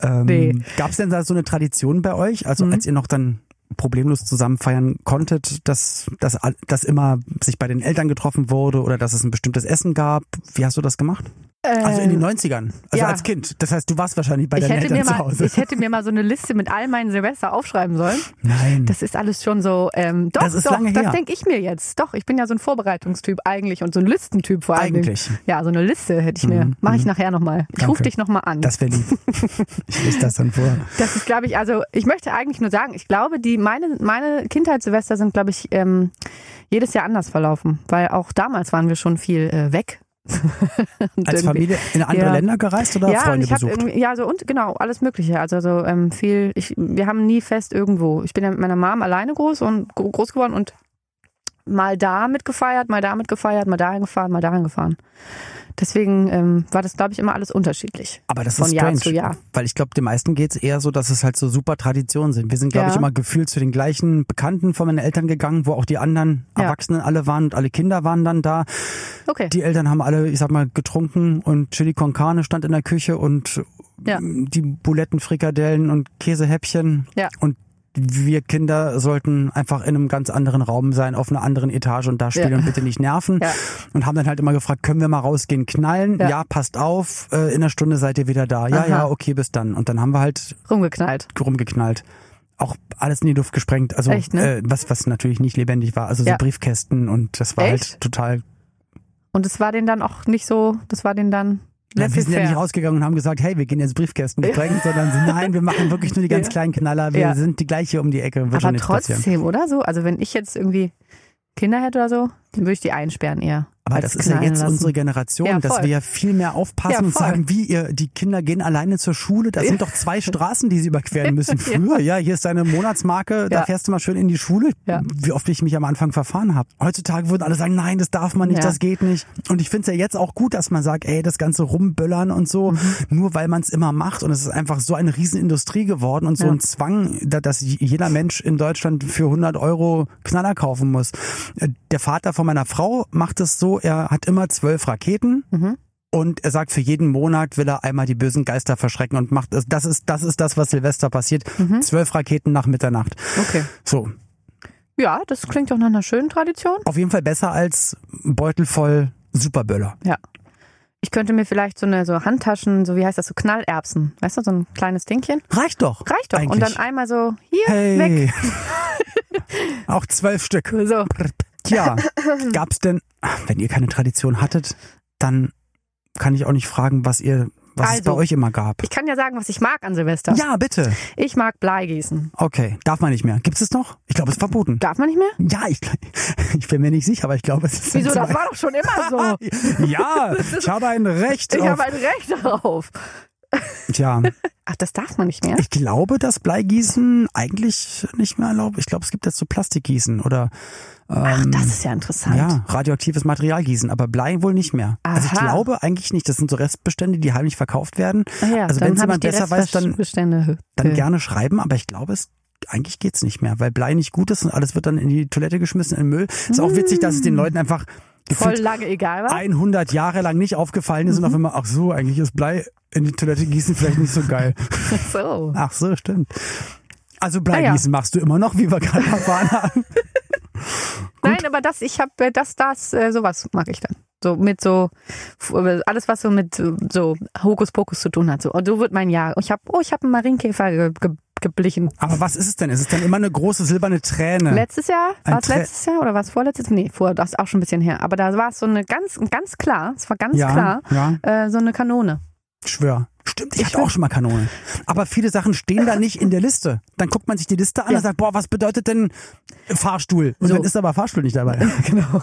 [0.00, 0.52] Ähm, Nee.
[0.52, 0.64] Mhm.
[0.76, 2.46] Gab es denn da so eine Tradition bei euch?
[2.46, 3.40] Also als ihr noch dann
[3.76, 8.98] problemlos zusammen feiern konntet, dass, dass, dass immer sich bei den Eltern getroffen wurde oder
[8.98, 10.24] dass es ein bestimmtes Essen gab?
[10.54, 11.24] Wie hast du das gemacht?
[11.64, 13.06] Also in den 90ern, also ja.
[13.08, 13.62] als Kind.
[13.62, 15.46] Das heißt, du warst wahrscheinlich bei ich deinen Eltern mir zu mal, Hause.
[15.46, 18.18] ich hätte mir mal so eine Liste mit all meinen Silvester aufschreiben sollen.
[18.42, 18.84] Nein.
[18.84, 21.58] Das ist alles schon so, ähm, doch, Das ist doch, lange das denke ich mir
[21.58, 21.98] jetzt.
[21.98, 24.96] Doch, ich bin ja so ein Vorbereitungstyp eigentlich und so ein Listentyp vor allem.
[24.96, 25.30] Eigentlich.
[25.46, 26.66] Ja, so eine Liste hätte ich mir.
[26.66, 27.08] Mhm, Mache ich mhm.
[27.08, 27.66] nachher nochmal.
[27.74, 28.60] Ich rufe dich nochmal an.
[28.60, 29.04] das wäre lieb.
[29.86, 30.76] Ich lese das dann vor.
[30.98, 34.46] Das ist, glaube ich, also ich möchte eigentlich nur sagen, ich glaube, die meine meine
[34.48, 36.10] Kindheitssilvester sind, glaube ich, ähm,
[36.70, 40.00] jedes Jahr anders verlaufen, weil auch damals waren wir schon viel äh, weg.
[41.26, 42.32] Als Familie in andere Ja.
[42.32, 43.94] Länder gereist oder ja, und Freunde ich habe besucht?
[43.94, 45.38] ja, so und genau, alles Mögliche.
[45.38, 48.22] Also so ähm, viel, ich, wir haben nie fest irgendwo.
[48.22, 50.72] Ich bin ja mit meiner Mom alleine groß und gro- groß geworden und
[51.66, 54.96] mal da mitgefeiert, mal da mitgefeiert, mal dahin gefahren, mal dahin gefahren.
[55.80, 58.22] Deswegen ähm, war das, glaube ich, immer alles unterschiedlich.
[58.28, 59.36] Aber das ist Jahr strange, zu Jahr.
[59.52, 62.50] weil ich glaube, den meisten geht's eher so, dass es halt so super Traditionen sind.
[62.50, 62.92] Wir sind, glaube Ja.
[62.92, 66.46] ich, immer gefühlt zu den gleichen Bekannten von meinen Eltern gegangen, wo auch die anderen
[66.56, 66.64] Ja.
[66.64, 68.64] Erwachsenen alle waren und alle Kinder waren dann da.
[69.26, 69.48] Okay.
[69.48, 72.82] Die Eltern haben alle, ich sag mal, getrunken und Chili con Carne stand in der
[72.82, 73.62] Küche und
[74.06, 74.18] Ja.
[74.22, 77.06] die Buletten, Frikadellen und Käsehäppchen.
[77.16, 77.28] Ja.
[77.40, 77.56] Und
[77.96, 82.20] wir Kinder sollten einfach in einem ganz anderen Raum sein, auf einer anderen Etage und
[82.20, 82.56] da spielen Ja.
[82.58, 83.38] und bitte nicht nerven.
[83.42, 83.52] Ja.
[83.92, 86.18] Und haben dann halt immer gefragt, können wir mal rausgehen, knallen?
[86.18, 86.44] Ja, Ja.
[86.48, 88.66] passt auf, äh, in einer Stunde seid ihr wieder da.
[88.66, 88.86] Ja, Aha.
[88.88, 89.74] ja, okay, bis dann.
[89.74, 91.28] Und dann haben wir halt Rumgeknallt.
[91.38, 92.02] rumgeknallt.
[92.56, 93.96] Auch alles in die Luft gesprengt.
[93.96, 94.56] Also Echt, ne?
[94.58, 96.08] äh, was, was natürlich nicht lebendig war.
[96.08, 96.32] Also so.
[96.38, 97.92] Briefkästen und das war Echt?
[97.92, 98.42] halt total
[99.32, 101.60] Und es war denen dann auch nicht so, das war denen dann
[101.96, 104.80] Ja, wir sind ja nicht rausgegangen und haben gesagt, hey, wir gehen jetzt Briefkästen sprengen,
[104.82, 107.12] sondern so, nein, wir machen wirklich nur die ganz kleinen Knaller.
[107.12, 107.34] Wir Ja.
[107.34, 108.42] sind die gleich hier um die Ecke.
[108.42, 109.20] Aber nichts passieren.
[109.22, 109.80] trotzdem, oder so?
[109.80, 110.92] Also wenn ich jetzt irgendwie
[111.56, 113.66] Kinder hätte oder so, dann würde ich die einsperren eher.
[113.86, 114.72] Aber das ist ja jetzt lassen.
[114.72, 118.08] unsere Generation, Ja, dass wir ja viel mehr aufpassen Ja, und sagen, wie ihr, die
[118.08, 119.52] Kinder gehen alleine zur Schule.
[119.52, 121.58] Das sind doch zwei Straßen, die sie überqueren müssen.
[121.58, 124.70] Früher, ja, hier ist deine Monatsmarke, da fährst du mal schön in die Schule.
[124.86, 126.66] Wie oft ich mich am Anfang verfahren habe.
[126.80, 129.26] Heutzutage würden alle sagen, nein, das darf man nicht, das geht nicht.
[129.50, 132.30] Und ich finde es ja jetzt auch gut, dass man sagt, ey, das ganze Rumböllern
[132.30, 132.78] und so, Mhm.
[133.10, 134.22] nur weil man es immer macht.
[134.22, 138.08] Und es ist einfach so eine Riesenindustrie geworden und so ein Zwang, da- dass jeder
[138.08, 141.10] Mensch in Deutschland für 100 Euro Knaller kaufen muss.
[141.60, 145.78] Äh, Der Vater von meiner Frau macht es so, er hat immer zwölf Raketen Mhm.
[146.10, 149.54] und er sagt, für jeden Monat will er einmal die bösen Geister verschrecken und macht
[149.54, 149.64] das.
[149.66, 151.44] Das ist das, ist das was Silvester passiert.
[151.80, 153.16] Zwölf Raketen nach Mitternacht.
[153.40, 153.64] Okay.
[153.82, 154.10] So,
[154.98, 156.76] Ja, das klingt doch nach einer schönen Tradition.
[156.84, 159.96] auf jeden Fall besser als Beutel voll Superböller.
[160.04, 160.16] Ja.
[161.00, 164.36] Ich könnte mir vielleicht so eine so Handtaschen, so wie heißt das, so Knallerbsen, weißt
[164.36, 165.40] du, so ein kleines Dingchen.
[165.50, 166.02] Reicht doch.
[166.10, 166.40] Reicht doch.
[166.40, 166.74] Und Eigentlich.
[166.74, 167.98] dann einmal so hier hey.
[167.98, 168.34] weg.
[169.86, 170.68] Auch zwölf Stück.
[170.84, 171.04] So.
[171.64, 171.96] Tja,
[172.52, 173.00] gab's denn,
[173.46, 174.76] wenn ihr keine Tradition hattet,
[175.18, 175.52] dann
[176.18, 178.82] kann ich auch nicht fragen, was ihr, was es bei Also, euch immer gab.
[178.84, 180.34] Ich kann ja sagen, was ich mag an Silvester.
[180.34, 180.92] Ja, bitte.
[181.16, 182.30] Ich mag Bleigießen.
[182.36, 183.40] Okay, darf man nicht mehr.
[183.40, 183.98] Gibt es noch?
[184.06, 184.78] Ich glaube, es ist verboten.
[184.78, 185.30] Darf man nicht mehr?
[185.38, 185.80] Ja, ich,
[186.58, 187.94] ich bin mir nicht sicher, aber ich glaube, es ist.
[187.94, 188.14] Wieso?
[188.14, 189.84] Das war doch schon immer so.
[189.86, 191.68] ja, ich habe ein Recht Ich auf.
[191.68, 192.90] habe ein Recht darauf.
[193.92, 194.22] Tja,
[194.66, 195.58] Ach, das darf man nicht mehr?
[195.58, 198.78] ich glaube, dass Bleigießen eigentlich nicht mehr erlaubt.
[198.78, 200.50] Ich glaube, es gibt jetzt so Plastikgießen oder
[201.08, 202.36] Ach, das ist ja interessant.
[202.36, 204.98] ja, radioaktives Material gießen, aber Blei wohl nicht mehr.
[205.02, 205.46] Also ich Aha.
[205.46, 206.28] glaube eigentlich nicht.
[206.28, 208.24] Das sind so Restbestände, die heimlich verkauft werden.
[208.42, 209.94] Ach ja, also wenn jemand besser weiß, dann,
[210.76, 212.30] dann gerne schreiben, aber ich glaube, es
[212.68, 215.26] eigentlich geht's nicht mehr, weil Blei nicht gut ist und alles wird dann in die
[215.26, 216.26] Toilette geschmissen, in den Müll.
[216.48, 217.84] Ist auch witzig, dass es den Leuten einfach
[218.32, 219.32] Voll lange egal war.
[219.32, 223.04] 100 Jahre lang nicht aufgefallen ist und auf einmal, ach so, eigentlich ist Blei in
[223.04, 224.54] die Toilette gießen vielleicht nicht so geil.
[225.12, 225.52] So.
[225.54, 226.28] Ach so, stimmt.
[227.20, 229.84] Also Ah Bleigießen machst du immer noch, wie wir gerade erfahren haben.
[231.22, 233.96] Nein, aber das, ich habe das, das, äh, sowas mag ich dann.
[234.22, 234.90] So mit so
[235.40, 235.54] f-
[235.86, 238.42] alles, was so mit äh, so Hokuspokus zu tun hat.
[238.42, 239.34] So, und so wird mein Jahr.
[239.38, 241.90] Ich habe, oh, ich habe einen Marienkäfer ge ge geblichen.
[241.98, 242.70] Aber was ist es denn?
[242.70, 244.52] Ist es dann immer eine große silberne Träne?
[244.52, 245.14] Letztes Jahr?
[245.24, 246.70] War es letztes Jahr oder war es vorletztes?
[246.70, 248.02] Nee, vor, das ist auch schon ein bisschen her.
[248.02, 251.44] Aber da war es so eine ganz, ganz klar, es war ganz ja, klar, ja,
[251.44, 252.20] äh, so eine Kanone.
[252.64, 253.08] schwör.
[253.26, 254.48] Stimmt, ich, Ich hatte auch schon mal Kanone.
[254.84, 256.82] Aber viele Sachen stehen da nicht in der Liste.
[256.98, 257.96] Dann guckt man sich die Liste an Ja.
[257.96, 259.10] und sagt, boah, was bedeutet denn
[259.66, 260.34] Fahrstuhl?
[260.40, 260.54] Und So.
[260.54, 261.56] dann ist aber Fahrstuhl nicht dabei.
[261.86, 262.22] Genau.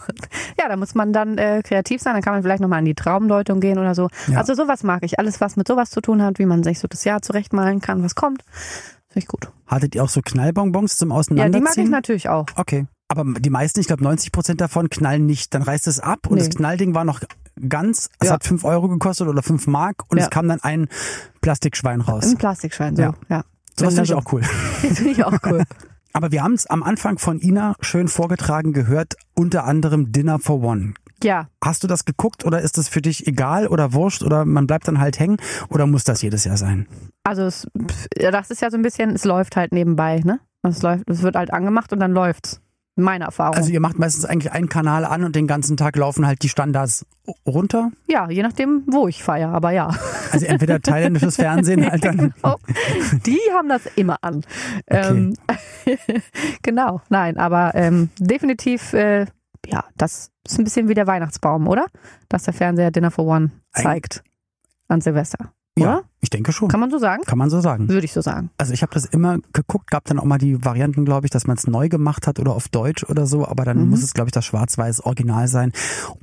[0.60, 2.94] Ja, da muss man dann äh, kreativ sein, dann kann man vielleicht nochmal an die
[2.94, 4.10] Traumdeutung gehen oder so.
[4.28, 4.38] Ja.
[4.38, 5.18] Also sowas mag ich.
[5.18, 8.04] Alles, was mit sowas zu tun hat, wie man sich so das Jahr zurechtmalen kann,
[8.04, 8.44] was kommt,
[9.12, 9.52] finde ich gut.
[9.68, 11.62] Hattet ihr auch so Knallbonbons zum Ja, die Auseinanderziehen?
[11.62, 12.46] mag ich natürlich auch.
[12.56, 12.88] Okay.
[13.08, 15.54] Aber die meisten, ich glaube 90 Prozent davon knallen nicht.
[15.54, 16.46] Dann reißt es ab und Nee.
[16.48, 17.20] das Knallding war noch
[17.68, 18.36] ganz, es Ja.
[18.36, 20.24] hat fünf Euro gekostet oder fünf Mark und Ja.
[20.26, 20.88] es kam dann ein
[21.42, 22.26] Plastikschwein raus.
[22.26, 23.02] Ein Plastikschwein, so.
[23.02, 23.14] Ja.
[23.30, 23.44] Ja.
[23.78, 24.42] Sowas Wenn finde ich auch cool.
[24.82, 25.64] so- finde ich auch cool.
[26.14, 30.62] Aber wir haben es am Anfang von Ina schön vorgetragen gehört, unter anderem Dinner for
[30.62, 30.94] One.
[31.24, 34.68] Ja, Hast du das geguckt oder ist das für dich egal oder wurscht oder man
[34.68, 35.38] bleibt dann halt hängen
[35.70, 36.88] oder muss das jedes Jahr sein?
[37.24, 37.68] also es,
[38.16, 40.40] das ist ja so ein bisschen, es läuft halt nebenbei, ne?
[40.64, 42.62] Es läuft, es wird halt angemacht und dann läuft's.
[42.98, 43.56] Meine Erfahrung.
[43.56, 46.50] Also ihr macht meistens eigentlich einen Kanal an und den ganzen Tag laufen halt die
[46.50, 47.06] Standards
[47.48, 47.92] runter.
[48.08, 49.92] ja, je nachdem, wo ich feiere, aber ja.
[50.32, 52.34] Also entweder thailändisches Fernsehen halt dann.
[52.44, 52.56] Oh,
[53.26, 54.44] die haben das immer an.
[54.88, 55.36] Ähm,
[56.64, 59.26] genau, nein, aber ähm, definitiv, äh,
[59.72, 61.86] ja, das ist ein bisschen wie der Weihnachtsbaum, oder?
[62.30, 64.24] Dass der Fernseher Dinner for One Eig- zeigt
[64.88, 65.54] an Silvester.
[65.78, 66.04] Ja, Oder?
[66.20, 66.68] ich denke schon.
[66.68, 67.24] Kann man so sagen?
[67.26, 67.88] Kann man so sagen.
[67.88, 68.50] Würde ich so sagen.
[68.58, 71.48] Also ich habe das immer geguckt, gab dann auch mal die Varianten, glaube ich, dass
[71.48, 73.90] man es neu gemacht hat oder auf Deutsch oder so, aber dann Mhm.
[73.90, 75.72] muss es, glaube ich, das schwarz-weiß Original sein.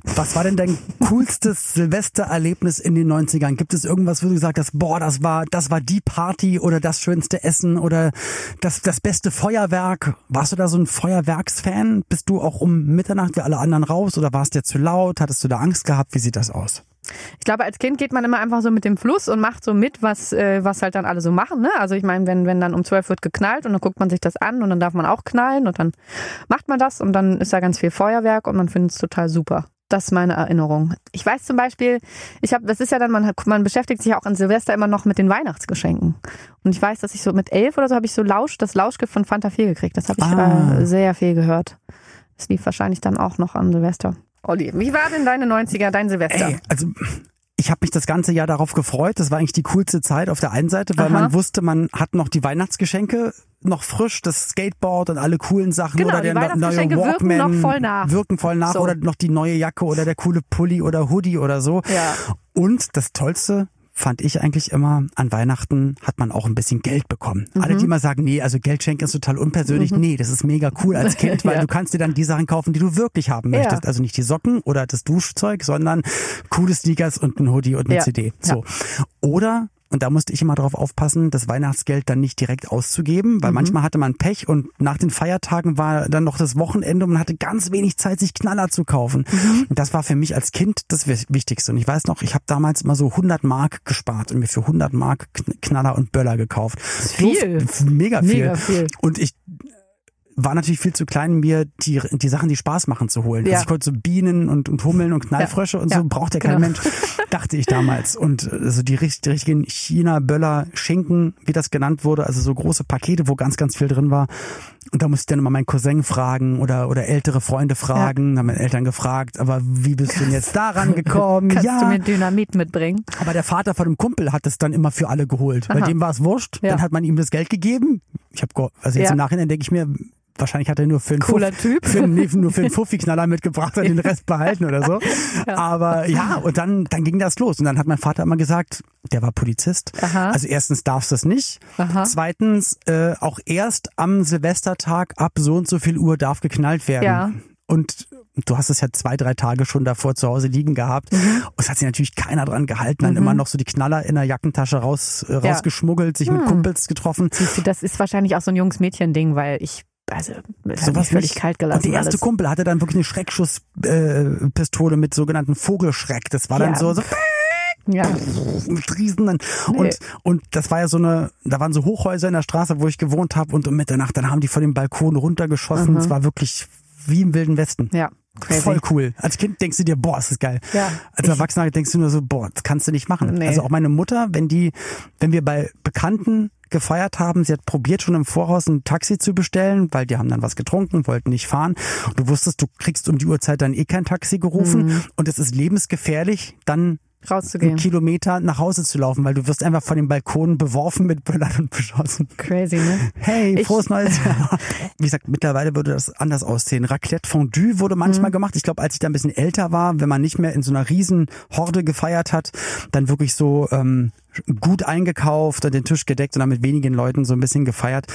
[0.03, 3.55] Was war denn dein coolstes Silvestererlebnis in den 90ern?
[3.55, 6.79] Gibt es irgendwas, wo du gesagt hast, boah, das war, das war die Party oder
[6.79, 8.11] das schönste Essen oder
[8.61, 10.13] das, das beste Feuerwerk?
[10.27, 12.03] Warst du da so ein Feuerwerksfan?
[12.07, 15.19] Bist du auch um Mitternacht wie alle anderen raus oder warst dir zu laut?
[15.21, 16.13] Hattest du da Angst gehabt?
[16.13, 16.83] Wie sieht das aus?
[17.39, 19.73] Ich glaube, als Kind geht man immer einfach so mit dem Fluss und macht so
[19.73, 21.61] mit, was, äh, was halt dann alle so machen.
[21.61, 21.69] Ne?
[21.77, 24.19] Also ich meine, wenn, wenn dann um 12 wird geknallt und dann guckt man sich
[24.21, 25.91] das an und dann darf man auch knallen und dann
[26.47, 29.29] macht man das und dann ist da ganz viel Feuerwerk und man findet es total
[29.29, 29.65] super.
[29.91, 30.93] Das ist meine Erinnerung.
[31.13, 31.97] Ich weiß zum Beispiel,
[32.41, 34.85] ich habe, das ist ja dann, man, man beschäftigt sich ja auch an Silvester immer
[34.85, 36.13] noch mit den Weihnachtsgeschenken.
[36.63, 38.75] Und ich weiß, dass ich so mit elf oder so habe ich so Lausch, das
[38.75, 39.97] Lauschgift von Fanta 4 gekriegt.
[39.97, 40.79] Das habe ich Ah.
[40.79, 41.77] äh, sehr viel gehört.
[42.37, 44.15] Das lief wahrscheinlich dann auch noch an Silvester.
[44.49, 46.47] Olli, wie war denn deine 90er, dein Silvester?
[46.49, 46.87] Ey, also
[47.55, 49.19] ich habe mich das ganze Jahr darauf gefreut.
[49.19, 51.13] Das war eigentlich die coolste Zeit auf der einen Seite, weil Aha.
[51.13, 55.97] man wusste, man hat noch die Weihnachtsgeschenke noch frisch, das Skateboard und alle coolen Sachen
[55.97, 58.09] Genau, oder die der ne- neue Weihnachtsgeschenke wirken Walkman noch voll nach.
[58.09, 58.79] wirken voll nach So.
[58.79, 61.81] oder noch die neue Jacke oder der coole Pulli oder Hoodie oder so.
[61.93, 62.15] Ja.
[62.53, 63.67] Und das Tollste
[63.99, 67.47] fand ich eigentlich immer, an Weihnachten hat man auch ein bisschen Geld bekommen.
[67.59, 67.79] Alle, Mhm.
[67.79, 69.91] die immer sagen, nee, also Geld schenken ist total unpersönlich.
[69.91, 71.61] Nee, das ist mega cool als Kind, weil Ja.
[71.61, 73.59] du kannst dir dann die Sachen kaufen, die du wirklich haben Ja.
[73.59, 73.85] möchtest.
[73.85, 76.01] Also nicht die Socken oder das Duschzeug, sondern
[76.49, 78.01] coole Sneakers und ein Hoodie und eine Ja.
[78.01, 78.31] CD.
[78.39, 78.63] So.
[79.21, 83.43] Oder und da musste ich immer drauf aufpassen, das Weihnachtsgeld dann nicht direkt auszugeben, Mhm.
[83.43, 87.11] weil manchmal hatte man Pech und nach den Feiertagen war dann noch das Wochenende und
[87.13, 89.25] man hatte ganz wenig Zeit, sich Knaller zu kaufen.
[89.31, 89.65] Mhm.
[89.69, 91.71] Und das war für mich als Kind das Wi- Wichtigste.
[91.71, 94.65] Und ich weiß noch, ich habe damals immer so 100 Mark gespart und mir für
[94.67, 96.79] 100 Mark Kn- Knaller und Böller gekauft.
[96.81, 97.67] viel.
[97.67, 98.35] So, mega viel.
[98.35, 98.87] Mega viel.
[99.01, 99.33] Und ich
[100.41, 103.45] war natürlich viel zu klein, mir die, die Sachen, die Spaß machen, zu holen.
[103.45, 103.53] Ja.
[103.53, 105.97] Also ich konnte so Bienen und, und Hummeln und Knallfrösche und Ja.
[105.97, 106.61] so, braucht ja kein Genau.
[106.67, 106.79] Mensch.
[107.29, 108.15] dachte ich damals.
[108.15, 113.35] Und also die richtigen China-Böller, Schinken, wie das genannt wurde, also so große Pakete, wo
[113.35, 114.27] ganz, ganz viel drin war.
[114.91, 118.39] Und da musste ich dann immer meinen Cousin fragen oder, oder ältere Freunde fragen, ja.
[118.39, 121.49] haben meine Eltern gefragt, aber wie bist du denn jetzt daran gekommen?
[121.49, 121.79] Kannst ja.
[121.81, 123.05] du mir Dynamit mitbringen?
[123.19, 125.69] Aber der Vater von dem Kumpel hat es dann immer für alle geholt.
[125.69, 125.79] Aha.
[125.79, 126.59] Bei dem war es wurscht.
[126.63, 126.71] Ja.
[126.71, 128.01] Dann hat man ihm das Geld gegeben.
[128.31, 129.87] Ich habe, also jetzt im Nachhinein denke ich mir,
[130.39, 131.85] wahrscheinlich hat er nur für einen, Cooler Fuff, Typ.
[131.85, 134.99] Für, nee, nur für einen Fuffi-Knaller mitgebracht und den Rest behalten oder so.
[135.47, 135.55] Ja.
[135.57, 137.59] Aber ja, und dann, dann ging das los.
[137.59, 139.91] Und dann hat mein Vater immer gesagt, der war Polizist.
[140.01, 140.31] Aha.
[140.31, 141.59] Also erstens darfst du es nicht.
[141.77, 142.03] Aha.
[142.03, 147.03] Zweitens, äh, auch erst am Silvestertag ab so und so viel Uhr darf geknallt werden.
[147.03, 147.31] Ja.
[147.67, 148.07] Und
[148.45, 151.11] du hast es ja zwei, drei Tage schon davor zu Hause liegen gehabt.
[151.11, 151.43] Mhm.
[151.45, 153.03] Und es hat sich natürlich keiner dran gehalten.
[153.03, 153.17] Dann mhm.
[153.17, 156.47] immer noch so die Knaller in der Jackentasche raus, äh, rausgeschmuggelt, sich mit hm.
[156.47, 157.29] Kumpels getroffen.
[157.63, 160.33] Das ist wahrscheinlich auch so ein Jungs-Mädchen-Ding, weil ich also
[160.75, 161.79] so was völlig kalt gelassen.
[161.79, 162.21] Und der erste alles.
[162.21, 166.29] Kumpel hatte dann wirklich eine Schreckschusspistole äh, mit sogenannten Vogelschreck.
[166.29, 166.79] Das war dann ja.
[166.79, 167.01] so, so
[167.87, 168.07] ja.
[168.67, 169.29] mit Riesen.
[169.29, 169.43] Und,
[169.77, 169.89] nee.
[170.23, 172.97] und das war ja so eine, da waren so Hochhäuser in der Straße, wo ich
[172.97, 175.97] gewohnt habe und um Mitternacht, dann haben die von dem Balkon runtergeschossen.
[175.97, 176.67] Es war wirklich
[177.05, 177.89] wie im Wilden Westen.
[177.93, 178.09] Ja.
[178.39, 178.61] Crazy.
[178.61, 179.13] Voll cool.
[179.17, 180.59] Als Kind denkst du dir, boah, ist das geil.
[180.71, 183.33] Ja, Als Erwachsener denkst du nur so, boah, das kannst du nicht machen.
[183.33, 183.47] Nee.
[183.47, 184.71] Also auch meine Mutter, wenn die,
[185.19, 187.43] wenn wir bei Bekannten gefeiert haben.
[187.43, 190.55] Sie hat probiert schon im Voraus ein Taxi zu bestellen, weil die haben dann was
[190.55, 191.75] getrunken, wollten nicht fahren.
[192.15, 195.03] Du wusstest, du kriegst um die Uhrzeit dann eh kein Taxi gerufen mhm.
[195.15, 196.99] und es ist lebensgefährlich, dann
[197.31, 197.71] rauszugehen.
[197.71, 201.23] Einen Kilometer nach Hause zu laufen, weil du wirst einfach von den Balkonen beworfen mit
[201.23, 202.27] Böllern und beschossen.
[202.37, 203.11] Crazy, ne?
[203.15, 204.57] Hey, frohes ich, neues Jahr.
[204.97, 206.85] Wie gesagt, mittlerweile würde das anders aussehen.
[206.85, 208.33] Raclette Fondue wurde manchmal mhm.
[208.33, 208.55] gemacht.
[208.55, 210.71] Ich glaube, als ich da ein bisschen älter war, wenn man nicht mehr in so
[210.71, 212.51] einer riesen Horde gefeiert hat,
[212.91, 214.11] dann wirklich so ähm,
[214.59, 218.07] gut eingekauft und den Tisch gedeckt und dann mit wenigen Leuten so ein bisschen gefeiert.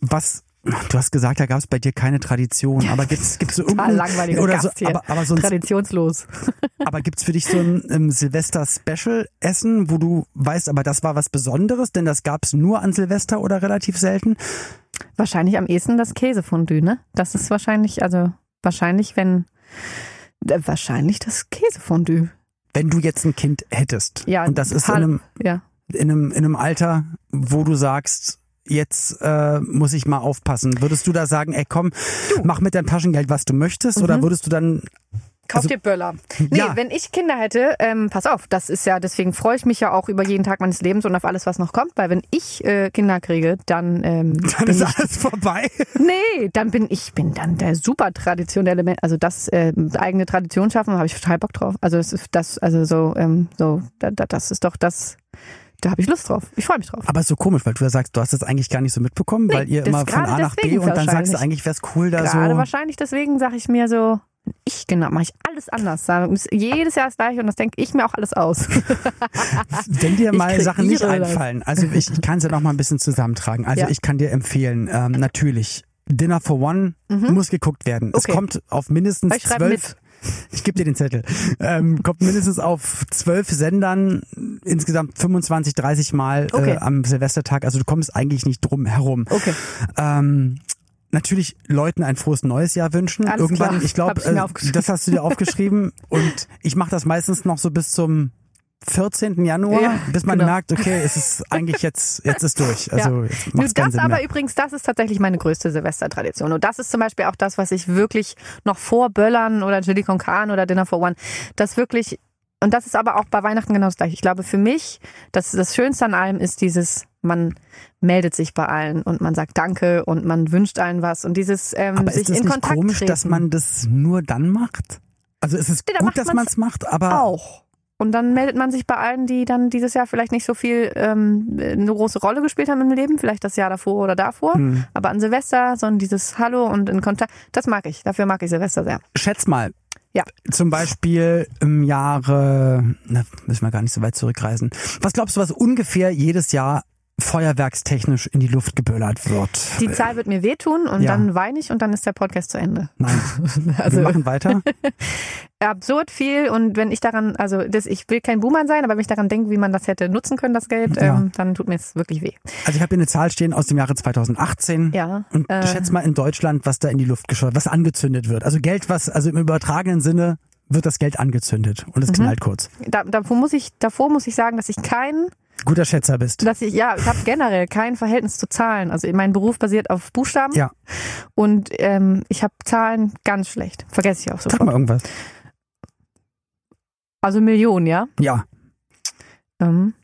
[0.00, 0.42] Was
[0.88, 4.42] Du hast gesagt, da gab es bei dir keine Tradition, aber gibt's gibt's so langweiliger
[4.42, 6.26] oder so, aber, aber so ein, traditionslos.
[6.84, 11.02] aber gibt's für dich so ein ähm, Silvester Special Essen, wo du weißt, aber das
[11.02, 14.36] war was Besonderes, denn das gab's nur an Silvester oder relativ selten?
[15.16, 16.98] Wahrscheinlich am ehesten das Käsefondue, ne?
[17.14, 19.46] Das ist wahrscheinlich, also wahrscheinlich, wenn
[20.48, 22.30] äh, wahrscheinlich das Käsefondue
[22.76, 25.62] wenn du jetzt ein Kind hättest ja, und das ist in einem, ja.
[25.94, 30.80] in einem, in einem Alter, wo du sagst, jetzt äh, muss ich mal aufpassen.
[30.80, 31.90] Würdest du da sagen, ey komm,
[32.34, 32.42] du.
[32.44, 33.98] mach mit deinem Taschengeld, was du möchtest?
[33.98, 34.04] Mhm.
[34.04, 34.82] Oder würdest du dann
[35.48, 36.14] Kauf also, dir Böller.
[36.38, 36.76] Nee, ja.
[36.76, 39.92] wenn ich Kinder hätte, ähm, pass auf, das ist ja, deswegen freue ich mich ja
[39.92, 42.64] auch über jeden Tag meines Lebens und auf alles, was noch kommt, weil wenn ich
[42.64, 45.68] äh, Kinder kriege, dann ähm, Dann ist ich, alles vorbei.
[45.98, 48.98] Nee, dann bin ich bin dann der super traditionelle Mensch.
[49.02, 51.74] Also das äh, eigene Tradition schaffen, habe ich total Bock drauf.
[51.80, 55.16] Also das ist das, also so, ähm, so, da, das ist doch das
[55.80, 56.44] da habe ich Lust drauf.
[56.56, 57.04] Ich freue mich drauf.
[57.06, 59.00] Aber ist so komisch, weil du ja sagst, du hast das eigentlich gar nicht so
[59.00, 61.74] mitbekommen, nee, weil ihr immer von A nach B und dann sagst du eigentlich, wäre
[61.74, 62.38] es cool da gerade so.
[62.38, 64.20] Gerade wahrscheinlich, deswegen sage ich mir so,
[64.64, 66.06] ich genau, mache ich alles anders.
[66.52, 68.68] Jedes Jahr das gleiche und das denke ich mir auch alles aus.
[69.86, 72.76] Wenn dir mal Sachen nicht einfallen, also ich, ich kann es ja noch mal ein
[72.76, 73.66] bisschen zusammentragen.
[73.66, 73.88] Also ja.
[73.88, 77.34] ich kann dir empfehlen, ähm, natürlich, Dinner for One mhm.
[77.34, 78.10] muss geguckt werden.
[78.14, 78.24] Okay.
[78.28, 79.96] Es kommt auf mindestens zwölf.
[80.50, 81.22] Ich gebe dir den Zettel.
[81.60, 84.22] Ähm, kommt mindestens auf zwölf Sendern,
[84.64, 86.70] insgesamt 25, 30 Mal äh, okay.
[86.72, 87.64] äh, am Silvestertag.
[87.64, 89.26] Also du kommst eigentlich nicht drum herum.
[89.28, 89.54] Okay.
[89.96, 90.60] Ähm,
[91.12, 93.26] natürlich Leuten ein frohes neues Jahr wünschen.
[93.26, 93.82] Alles Irgendwann, klar.
[93.82, 97.70] ich glaube, äh, das hast du dir aufgeschrieben und ich mache das meistens noch so
[97.70, 98.32] bis zum
[98.84, 99.44] 14.
[99.44, 100.52] Januar, ja, bis man genau.
[100.52, 102.90] merkt, okay, es ist eigentlich jetzt, jetzt ist durch.
[102.96, 103.24] Also ja.
[103.24, 104.24] jetzt macht's das Sinn aber mehr.
[104.24, 106.52] übrigens, das ist tatsächlich meine größte Silvestertradition.
[106.52, 110.02] Und das ist zum Beispiel auch das, was ich wirklich noch vor Böllern oder Chili
[110.02, 111.16] con Carne oder Dinner for One,
[111.56, 112.20] das wirklich,
[112.62, 114.14] und das ist aber auch bei Weihnachten genau das gleiche.
[114.14, 115.00] Ich glaube, für mich,
[115.32, 117.54] das, das Schönste an allem ist dieses, man
[118.00, 121.74] meldet sich bei allen und man sagt Danke und man wünscht allen was und dieses
[121.76, 123.08] ähm, aber sich ist das in nicht Kontakt komisch, treten.
[123.08, 125.00] dass man das nur dann macht?
[125.40, 127.65] Also es ist da gut, dass man es macht, aber auch.
[127.98, 130.92] Und dann meldet man sich bei allen, die dann dieses Jahr vielleicht nicht so viel
[130.96, 134.54] ähm, eine große Rolle gespielt haben im Leben, vielleicht das Jahr davor oder davor.
[134.54, 134.84] Hm.
[134.92, 138.02] Aber an Silvester, sondern dieses Hallo und in Kontakt, das mag ich.
[138.02, 139.00] Dafür mag ich Silvester sehr.
[139.16, 139.72] schätz mal.
[140.12, 140.24] Ja.
[140.50, 144.70] Zum Beispiel im Jahre, na, müssen wir gar nicht so weit zurückreisen.
[145.00, 146.84] Was glaubst du, was ungefähr jedes Jahr
[147.18, 149.50] feuerwerkstechnisch in die Luft geböllert wird?
[149.80, 151.12] Die Zahl wird mir wehtun und Ja.
[151.12, 152.90] dann weine ich und dann ist der Podcast zu Ende.
[152.98, 153.18] Nein.
[153.78, 154.60] Also wir machen weiter.
[155.58, 159.00] absurd viel und wenn ich daran, also das, ich will kein Buhmann sein, aber wenn
[159.00, 161.16] ich daran denke, wie man das hätte nutzen können, das Geld, Ja.
[161.16, 162.32] ähm, dann tut mir es wirklich weh.
[162.66, 164.92] Also ich habe hier eine Zahl stehen aus dem Jahre 2018.
[164.94, 165.24] Ja.
[165.32, 168.44] Und äh, schätz mal in Deutschland, was da in die Luft geschossen, was angezündet wird.
[168.44, 172.14] Also Geld, was, also im übertragenen Sinne wird das Geld angezündet und es Mhm.
[172.14, 172.68] knallt kurz.
[172.86, 175.26] da, davor muss ich, davor muss ich sagen, dass ich kein
[175.64, 176.46] Guter Schätzer bist.
[176.46, 178.90] dass ich, ja, ich habe generell kein Verhältnis zu Zahlen.
[178.90, 180.54] Also mein Beruf basiert auf Buchstaben.
[180.54, 180.70] Ja.
[181.34, 183.86] Und ähm, ich habe Zahlen ganz schlecht.
[183.88, 184.66] Vergesse ich auch Sag sofort.
[184.66, 185.02] mal irgendwas.
[187.20, 188.06] Also Millionen, ja?
[188.20, 188.44] Ja.
[189.60, 189.94] Ähm,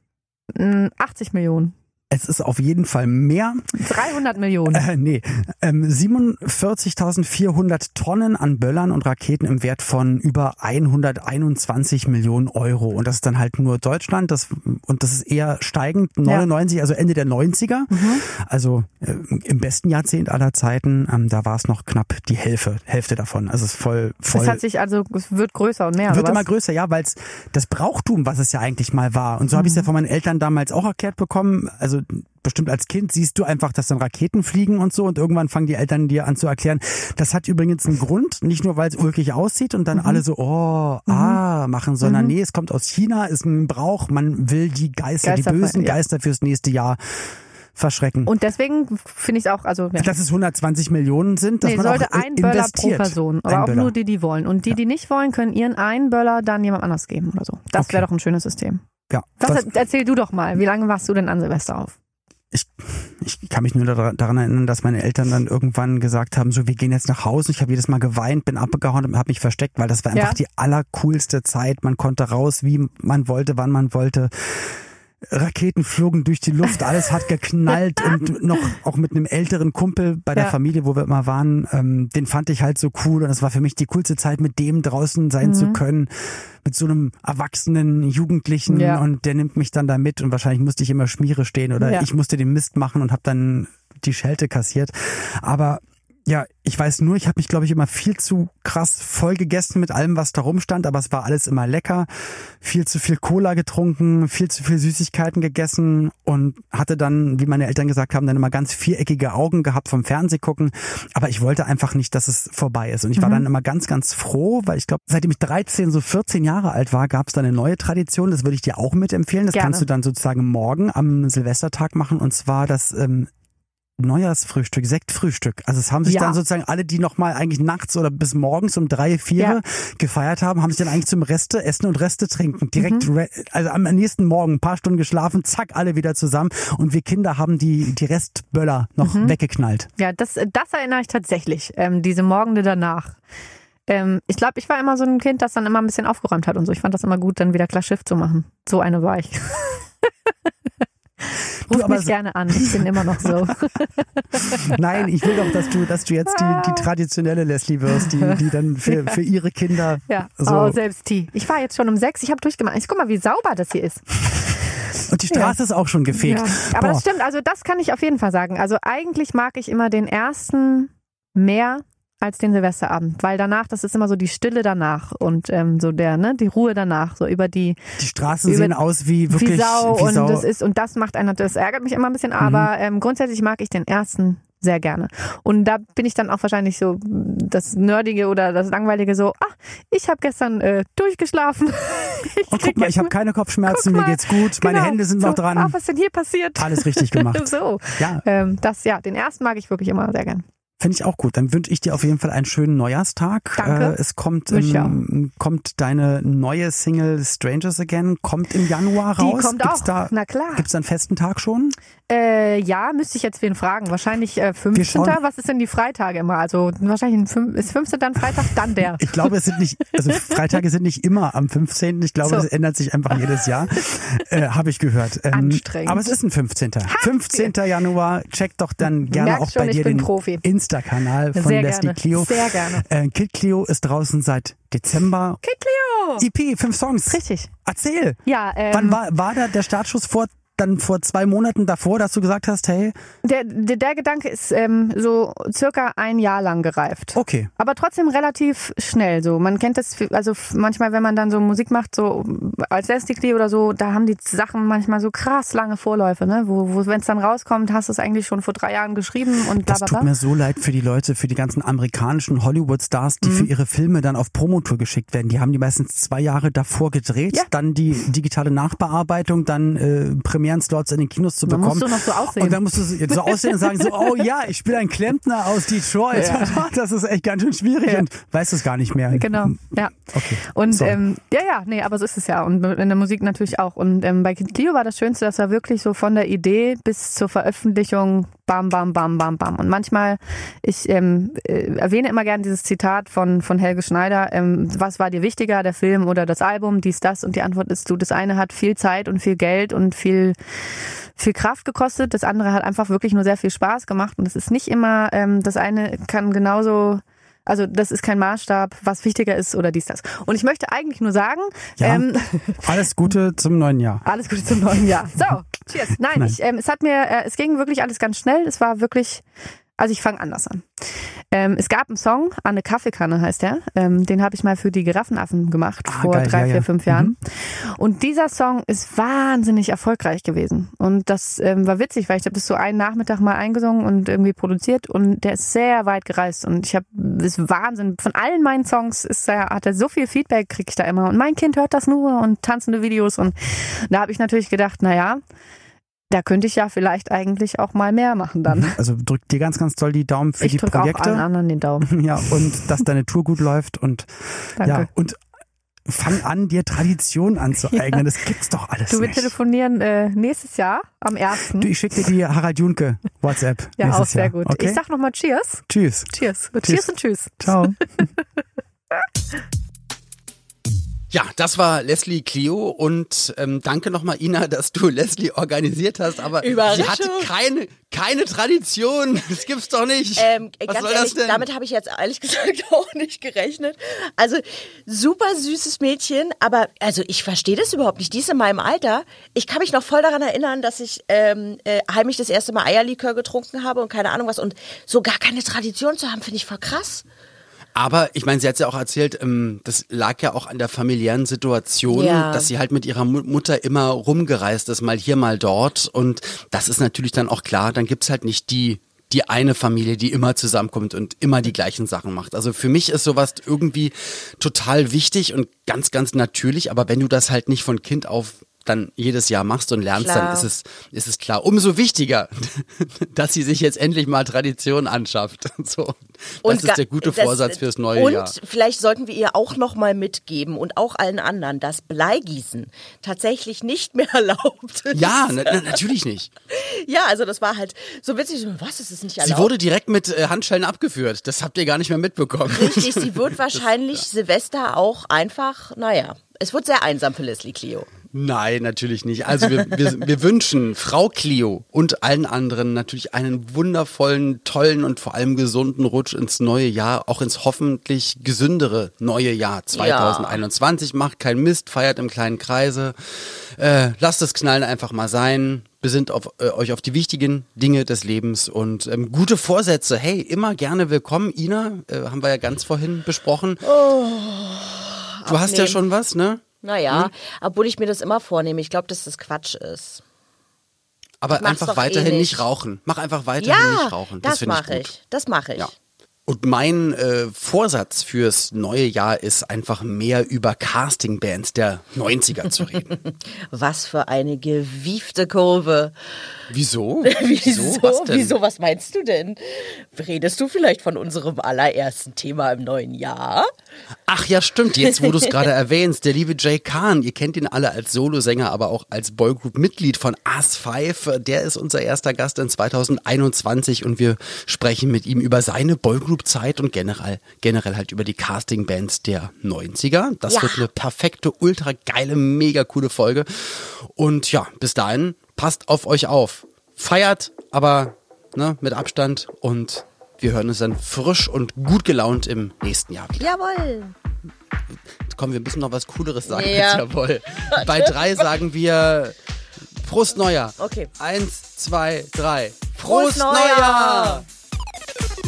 [0.99, 1.75] 80 Millionen.
[2.15, 3.55] Es ist auf jeden Fall mehr.
[3.89, 4.75] 300 Millionen.
[4.75, 5.23] Äh, nee,
[5.63, 12.89] ähm, 47.400 Tonnen an Böllern und Raketen im Wert von über 121 Millionen Euro.
[12.89, 14.31] Und das ist dann halt nur Deutschland.
[14.31, 14.49] Das,
[14.87, 16.19] und das ist eher steigend.
[16.19, 16.83] 99, ja.
[16.83, 17.87] also Ende der 90er.
[17.89, 18.21] Mhm.
[18.47, 21.09] Also äh, im besten Jahrzehnt aller Zeiten.
[21.11, 23.49] Ähm, da war es noch knapp die Hälfte, Hälfte davon.
[23.49, 24.43] Also es ist voll, voll.
[24.43, 26.15] Es hat sich also, es wird größer und mehr.
[26.15, 27.15] Wird immer größer, ja, weil es
[27.53, 29.41] das Brauchtum, was es ja eigentlich mal war.
[29.41, 29.61] Und so mhm.
[29.61, 31.71] habe ich es ja von meinen Eltern damals auch erklärt bekommen.
[31.79, 32.02] Also
[32.43, 35.67] bestimmt als Kind siehst du einfach, dass dann Raketen fliegen und so und irgendwann fangen
[35.67, 36.81] die Eltern dir an zu erklären,
[37.17, 40.07] das hat übrigens einen Grund, nicht nur weil es ulkig aussieht und dann mhm.
[40.07, 41.13] alle so, oh, mhm.
[41.13, 42.35] ah, machen, sondern mhm.
[42.35, 45.83] nee, es kommt aus China, ist ein Brauch, man will die Geister, Geister die bösen
[45.83, 45.95] ja.
[45.95, 46.97] Geister fürs nächste Jahr
[47.75, 48.27] verschrecken.
[48.27, 50.03] Und deswegen finde ich es auch, also ja.
[50.03, 53.65] dass es 120 Millionen sind, dass nee, man sollte auch ein Böller pro Person, aber
[53.65, 54.47] auch nur die, die wollen.
[54.47, 54.77] Und die, ja.
[54.77, 57.59] die nicht wollen, können ihren einen Böller dann jemand anders geben oder so.
[57.71, 57.95] Das okay.
[57.95, 58.81] wäre doch ein schönes System.
[59.13, 59.23] Ja.
[59.39, 61.99] Was, erzähl du doch mal, wie lange warst du denn an Silvester auf?
[62.53, 62.67] ich,
[63.25, 66.75] ich kann mich nur daran erinnern, dass meine Eltern dann irgendwann gesagt haben, so wir
[66.75, 67.51] gehen jetzt nach Hause.
[67.51, 70.29] Ich habe jedes Mal geweint, bin abgehauen und habe mich versteckt, weil das war einfach
[70.29, 70.35] ja.
[70.35, 71.83] die allercoolste Zeit.
[71.83, 74.29] Man konnte raus, wie man wollte, wann man wollte.
[75.31, 80.17] Raketen flogen durch die Luft, alles hat geknallt und noch auch mit einem älteren Kumpel
[80.25, 80.51] bei der ja.
[80.51, 83.51] Familie, wo wir immer waren, ähm, den fand ich halt so cool und es war
[83.51, 85.55] für mich die coolste Zeit, mit dem draußen sein mhm.
[85.55, 86.09] zu können,
[86.65, 89.01] mit so einem erwachsenen Jugendlichen ja.
[89.01, 91.91] und der nimmt mich dann da mit und wahrscheinlich musste ich immer Schmiere stehen oder
[91.91, 92.03] ja.
[92.03, 93.69] ich musste den Mist machen und habe dann
[94.05, 94.91] die Schelte kassiert.
[95.41, 95.81] Aber
[96.27, 99.81] ja, ich weiß nur, ich habe mich, glaube ich, immer viel zu krass voll gegessen
[99.81, 102.07] mit allem, was da rumstand, aber es war alles immer lecker.
[102.61, 107.67] Viel zu viel Cola getrunken, viel zu viel Süßigkeiten gegessen und hatte dann, wie meine
[107.67, 110.71] Eltern gesagt haben, dann immer ganz viereckige Augen gehabt vom Fernsehgucken.
[111.15, 113.05] Aber ich wollte einfach nicht, dass es vorbei ist.
[113.05, 113.35] Und ich war mhm.
[113.35, 116.93] dann immer ganz, ganz froh, weil ich glaube, seitdem ich 13, so 14 Jahre alt
[116.93, 118.31] war, gab es dann eine neue Tradition.
[118.31, 119.47] Das würde ich dir auch mitempfehlen.
[119.47, 119.65] Das Gerne.
[119.65, 122.19] kannst du dann sozusagen morgen am Silvestertag machen.
[122.19, 123.27] Und zwar das ähm,
[124.03, 125.63] Neujahrsfrühstück, Sektfrühstück.
[125.67, 126.21] Also es haben sich ja.
[126.21, 129.61] dann sozusagen alle, die nochmal eigentlich nachts oder bis morgens um drei, vier ja.
[129.99, 132.71] gefeiert haben, haben sich dann eigentlich zum Reste essen und Reste trinken.
[132.71, 133.27] Direkt, mhm.
[133.51, 136.51] also am nächsten Morgen ein paar Stunden geschlafen, zack, alle wieder zusammen.
[136.79, 139.29] Und wir Kinder haben die, die Restböller noch mhm.
[139.29, 139.89] weggeknallt.
[139.99, 143.15] Ja, das, das erinnere ich tatsächlich, ähm, diese Morgende danach.
[143.87, 146.47] Ähm, ich glaube, ich war immer so ein Kind, das dann immer ein bisschen aufgeräumt
[146.47, 146.73] hat und so.
[146.73, 148.45] Ich fand das immer gut, dann wieder klar Schiff zu machen.
[148.69, 149.31] So eine war ich.
[151.73, 153.47] Ruf mich gerne an, ich bin immer noch so.
[154.79, 158.35] Nein, ich will doch, dass du, dass du jetzt die, die traditionelle Leslie wirst, die,
[158.39, 159.99] die dann für, für ihre Kinder.
[160.09, 160.55] Ja, so.
[160.55, 161.29] oh, selbst die.
[161.33, 162.77] Ich war jetzt schon um sechs, ich habe durchgemacht.
[162.77, 164.03] Ich guck mal, wie sauber das hier ist.
[165.11, 165.65] Und die Straße ja.
[165.65, 166.41] ist auch schon gefegt.
[166.41, 166.47] Ja.
[166.73, 166.93] Aber Boah.
[166.95, 168.59] das stimmt, also das kann ich auf jeden Fall sagen.
[168.59, 170.91] Also eigentlich mag ich immer den ersten
[171.35, 171.79] mehr
[172.23, 175.91] als den Silvesterabend, weil danach, das ist immer so die Stille danach und ähm, so
[175.91, 177.75] der, ne, die Ruhe danach, so über die.
[178.01, 180.23] Die Straßen sehen aus wie wirklich wie Sau, wie Sau.
[180.23, 182.83] und das ist und das macht einen, das ärgert mich immer ein bisschen, aber mhm.
[182.83, 185.09] ähm, grundsätzlich mag ich den ersten sehr gerne.
[185.43, 189.57] Und da bin ich dann auch wahrscheinlich so das Nerdige oder das Langweilige so, ach,
[189.91, 191.73] ich habe gestern äh, durchgeschlafen.
[192.37, 194.89] ich und guck mal, ich habe keine Kopfschmerzen, mir geht's gut, meine genau.
[194.89, 195.59] Hände sind so, noch dran.
[195.59, 196.63] Ach, was ist denn hier passiert?
[196.63, 197.49] Alles richtig gemacht.
[197.49, 197.81] so.
[197.99, 198.23] Ja.
[198.25, 200.45] Ähm, das, ja, den ersten mag ich wirklich immer sehr gern.
[200.83, 201.37] Finde ich auch gut.
[201.37, 203.55] Dann wünsche ich dir auf jeden Fall einen schönen Neujahrstag.
[203.57, 203.85] Danke.
[203.85, 209.37] Äh, es kommt, ähm, kommt deine neue Single Strangers Again, kommt im Januar raus.
[209.37, 209.85] Die kommt gibt's auch.
[209.85, 210.57] Da, Na klar.
[210.57, 211.71] Gibt es einen festen Tag schon?
[212.13, 213.89] Äh, ja, müsste ich jetzt wen fragen.
[213.91, 215.01] Wahrscheinlich äh, 15.
[215.23, 216.37] Was ist denn die Freitage immer?
[216.37, 217.99] Also wahrscheinlich ist 15.
[217.99, 218.97] dann Freitag, dann der.
[218.99, 222.03] ich glaube, es sind nicht, also Freitage sind nicht immer am 15.
[222.03, 222.37] Ich glaube, so.
[222.37, 223.67] das ändert sich einfach jedes Jahr.
[224.29, 225.21] Äh, Habe ich gehört.
[225.25, 225.91] Ähm, Anstrengend.
[225.91, 226.73] Aber es ist ein 15.
[226.75, 227.53] Ha, 15.
[227.67, 228.23] Januar.
[228.31, 230.39] Checkt doch dann gerne auch bei dir den Profi.
[230.43, 231.95] Insta-Kanal von Sehr Leslie gerne.
[231.95, 232.25] Clio.
[232.25, 232.83] Sehr gerne.
[232.91, 235.39] Äh, Kid Clio ist draußen seit Dezember.
[235.41, 236.31] Kid Clio!
[236.31, 237.13] EP, fünf Songs.
[237.15, 237.49] Richtig.
[237.65, 238.17] Erzähl.
[238.25, 240.27] Ja, ähm, Wann war, war da der Startschuss vor
[240.63, 242.93] dann vor zwei Monaten davor, dass du gesagt hast, hey?
[243.23, 247.17] Der, der, der Gedanke ist ähm, so circa ein Jahr lang gereift.
[247.17, 247.49] Okay.
[247.59, 249.39] Aber trotzdem relativ schnell so.
[249.39, 252.25] Man kennt das, also manchmal, wenn man dann so Musik macht, so
[252.71, 256.45] als Leslie oder so, da haben die Sachen manchmal so krass lange Vorläufe, ne?
[256.47, 259.35] Wo, wo wenn es dann rauskommt, hast du es eigentlich schon vor drei Jahren geschrieben
[259.51, 259.87] und bla, bla, bla.
[259.87, 263.35] Das tut mir so leid für die Leute, für die ganzen amerikanischen Hollywood-Stars, die mhm.
[263.35, 265.29] für ihre Filme dann auf Promotour geschickt werden.
[265.29, 267.43] Die haben die meistens zwei Jahre davor gedreht, ja.
[267.51, 270.15] dann die digitale Nachbearbeitung, dann äh,
[270.53, 271.79] Premieren-Slots in den Kinos zu bekommen.
[271.79, 272.43] Dann musst du noch so aussehen.
[272.45, 275.47] Und dann musst du so aussehen und sagen so, oh ja, ich spiele ein Klempner
[275.47, 276.29] aus Detroit.
[276.29, 276.43] Ja.
[276.75, 277.99] Das ist echt ganz schön schwierig ja.
[277.99, 279.19] und weißt es gar nicht mehr.
[279.19, 279.89] Genau, ja.
[280.15, 280.37] Okay.
[280.55, 280.85] Und so.
[280.85, 282.43] ähm, ja, ja, nee, aber so ist es ja.
[282.43, 283.77] Und in der Musik natürlich auch.
[283.77, 287.15] Und ähm, bei Clio war das Schönste, dass er wirklich so von der Idee bis
[287.15, 289.57] zur Veröffentlichung bam, bam, bam, bam, bam.
[289.57, 290.17] Und manchmal,
[290.63, 295.11] ich ähm, äh, erwähne immer gerne dieses Zitat von, von Helge Schneider, ähm, was war
[295.11, 297.25] dir wichtiger, der Film oder das Album, dies, das?
[297.25, 300.33] Und die Antwort ist du, das eine hat viel Zeit und viel Geld und viel
[301.15, 304.35] viel Kraft gekostet, das andere hat einfach wirklich nur sehr viel Spaß gemacht und es
[304.35, 307.01] ist nicht immer, ähm, das eine kann genauso
[307.45, 310.03] also das ist kein Maßstab, was wichtiger ist oder dies, das.
[310.27, 311.41] Und ich möchte eigentlich nur sagen,
[311.79, 311.95] Ja.
[311.95, 312.13] ähm,
[312.67, 314.01] Alles Gute zum neuen Jahr.
[314.05, 315.09] alles Gute zum neuen Jahr.
[315.17, 315.25] So,
[315.71, 315.89] cheers.
[315.99, 316.29] Nein, Nein.
[316.29, 318.47] Ich, ähm, es hat mir, äh, es ging wirklich alles ganz schnell.
[318.47, 319.23] Es war wirklich,
[319.77, 320.63] also ich fange anders an.
[321.31, 323.61] Ähm, es gab einen Song, Anne Kaffeekanne heißt der.
[323.75, 326.55] Ähm, den habe ich mal für die Giraffenaffen gemacht Ah, vor geil, drei, ja, vier,
[326.57, 326.63] ja.
[326.63, 327.17] fünf Jahren.
[327.79, 330.71] Und dieser Song ist wahnsinnig erfolgreich gewesen.
[330.79, 334.11] Und das ähm, war witzig, weil ich habe das so einen Nachmittag mal eingesungen und
[334.11, 336.87] irgendwie produziert und der ist sehr weit gereist und ich habe
[337.23, 337.97] ist Wahnsinn.
[337.99, 341.09] Von allen meinen Songs ist er, hat er so viel Feedback kriege ich da immer
[341.09, 343.35] und mein Kind hört das nur und tanzende Videos und
[343.89, 345.19] da habe ich natürlich gedacht, naja,
[346.13, 348.65] da könnte ich ja vielleicht eigentlich auch mal mehr machen dann.
[348.79, 351.13] Also drück dir ganz, ganz doll die Daumen für Ich die auch allen Projekte.
[351.15, 352.01] anderen den Daumen.
[352.05, 354.07] Ja, und dass deine Tour gut läuft und
[354.57, 354.71] Danke.
[354.71, 355.15] ja, und
[355.89, 358.05] fang an, dir Tradition anzueignen.
[358.05, 359.19] Das gibt's doch alles Du, wir nicht.
[359.19, 361.55] telefonieren äh, nächstes Jahr am 1.
[361.55, 363.69] Du, ich schicke dir die Harald Junke WhatsApp.
[363.79, 364.31] ja, auch sehr Jahr.
[364.31, 364.47] gut.
[364.47, 364.67] Okay?
[364.67, 365.63] Ich sag nochmal Cheers.
[365.69, 366.05] Tschüss.
[366.13, 366.51] Cheers.
[366.53, 366.63] Tschüss.
[366.63, 367.31] Cheers und Tschüss.
[367.39, 367.67] Ciao.
[371.13, 376.21] Ja, das war Leslie Clio und ähm, danke nochmal, Ina, dass du Leslie organisiert hast,
[376.21, 376.57] aber sie
[376.89, 379.21] hatte keine, keine Tradition.
[379.33, 380.19] Das gibt's doch nicht.
[380.23, 381.29] Ähm, Was ganz soll ehrlich, das denn?
[381.29, 383.77] damit habe ich jetzt ehrlich gesagt auch nicht gerechnet.
[384.17, 384.37] Also
[384.87, 388.13] super süßes Mädchen, aber also ich verstehe das überhaupt nicht.
[388.15, 389.05] Die ist in meinem Alter.
[389.35, 392.65] Ich kann mich noch voll daran erinnern, dass ich ähm, äh, heimlich das erste Mal
[392.65, 394.39] Eierlikör getrunken habe und keine Ahnung was.
[394.39, 394.55] Und
[394.87, 397.05] so gar keine Tradition zu haben, finde ich voll krass.
[397.75, 400.69] Aber ich meine, sie hat ja auch erzählt, ähm, das lag ja auch an der
[400.69, 402.33] familiären Situation, Ja.
[402.33, 405.89] dass sie halt mit ihrer Mu- Mutter immer rumgereist ist, mal hier, mal dort.
[405.93, 406.21] Und
[406.51, 408.81] das ist natürlich dann auch klar, dann gibt's halt nicht die
[409.13, 412.35] die eine Familie, die immer zusammenkommt und immer die gleichen Sachen macht.
[412.35, 413.93] Also für mich ist sowas irgendwie
[414.41, 416.71] total wichtig und ganz, ganz natürlich.
[416.71, 420.07] Aber wenn du das halt nicht von Kind auf dann jedes Jahr machst und lernst,
[420.11, 420.27] Klar.
[420.27, 421.45] dann ist es, ist es klar.
[421.45, 422.29] Umso wichtiger,
[423.15, 425.45] dass sie sich jetzt endlich mal Tradition anschafft.
[425.65, 425.95] So.
[426.43, 428.31] Das ga- ist der gute das- Vorsatz fürs neue und Jahr.
[428.45, 432.67] vielleicht sollten wir ihr auch noch mal mitgeben und auch allen anderen, dass Bleigießen
[433.01, 435.01] tatsächlich nicht mehr erlaubt ist.
[435.01, 436.33] Ja, na, na, natürlich nicht.
[436.87, 438.47] Ja, also das war halt so witzig.
[438.59, 439.37] Was ist es nicht erlaubt?
[439.37, 441.27] Sie wurde direkt mit äh, Handschellen abgeführt.
[441.27, 442.55] Das habt ihr gar nicht mehr mitbekommen.
[442.61, 447.87] Richtig, sie wird wahrscheinlich Silvester auch einfach, naja, es wird sehr einsam für Leslie Clio.
[448.11, 449.27] Nein, natürlich nicht.
[449.27, 454.99] Also wir, wir, wir wünschen Frau Clio und allen anderen natürlich einen wundervollen, tollen und
[454.99, 460.95] vor allem gesunden Rutsch ins neue Jahr, auch ins hoffentlich gesündere neue Jahr 2021.
[460.95, 462.95] Macht keinen Mist, feiert im kleinen Kreise.
[463.57, 465.63] Äh, lasst das Knallen einfach mal sein.
[465.81, 469.97] Besinnt auf, äh, euch auf die wichtigen Dinge des Lebens und ähm, gute Vorsätze.
[469.97, 471.33] Hey, immer gerne willkommen.
[471.37, 473.59] Ina, äh, haben wir ja ganz vorhin besprochen.
[475.33, 476.41] Du hast ja schon was, ne?
[476.63, 477.11] Naja,
[477.41, 478.61] obwohl ich mir das immer vornehme.
[478.61, 480.03] Ich glaube, dass das Quatsch ist.
[481.19, 482.33] Aber einfach eh weiterhin nicht.
[482.33, 482.81] nicht rauchen.
[482.85, 484.21] Mach einfach weiterhin Ja, nicht rauchen.
[484.23, 485.03] Das, das finde ich mache ich.
[485.11, 485.59] Das mache ich.
[485.61, 485.69] Ja.
[486.25, 492.63] Und mein äh, Vorsatz fürs neue Jahr ist einfach mehr über Castingbands der 90er zu
[492.63, 493.01] reden.
[493.51, 495.93] Was für eine gewiefte Kurve.
[496.53, 497.03] Wieso?
[497.25, 497.77] Wieso?
[497.83, 498.17] Was denn?
[498.17, 498.41] Wieso?
[498.41, 499.35] Was meinst du denn?
[499.99, 503.45] Redest du vielleicht von unserem allerersten Thema im neuen Jahr?
[504.07, 504.77] Ach ja, stimmt.
[504.77, 507.91] Jetzt, wo du es gerade erwähnst, der liebe Jay Kahn, ihr kennt ihn alle als
[507.91, 511.19] Solosänger, aber auch als Boygroup-Mitglied von Us 5.
[511.19, 514.17] Der ist unser erster Gast in 2021 und wir
[514.47, 515.77] sprechen mit ihm über seine
[516.17, 520.17] Boygroup-Zeit und generell, generell halt über die Castingbands der 90er.
[520.21, 520.43] Das Ja.
[520.43, 523.25] wird eine perfekte, ultra geile, mega coole Folge.
[523.95, 526.47] Und ja, bis dahin, passt auf euch auf.
[526.75, 527.97] Feiert, aber
[528.37, 529.85] ne, mit Abstand und
[530.19, 533.27] wir hören uns dann frisch und gut gelaunt im nächsten Jahr wieder.
[533.27, 533.85] Jawohl.
[535.17, 536.73] Komm, wir müssen noch was Cooleres sagen Ja.
[536.73, 537.21] als jawohl.
[537.67, 539.15] Bei drei sagen wir
[539.89, 540.53] Prost Neujahr.
[540.59, 540.89] Okay.
[540.99, 542.53] Eins, zwei, drei.
[542.79, 544.25] Prost Neujahr!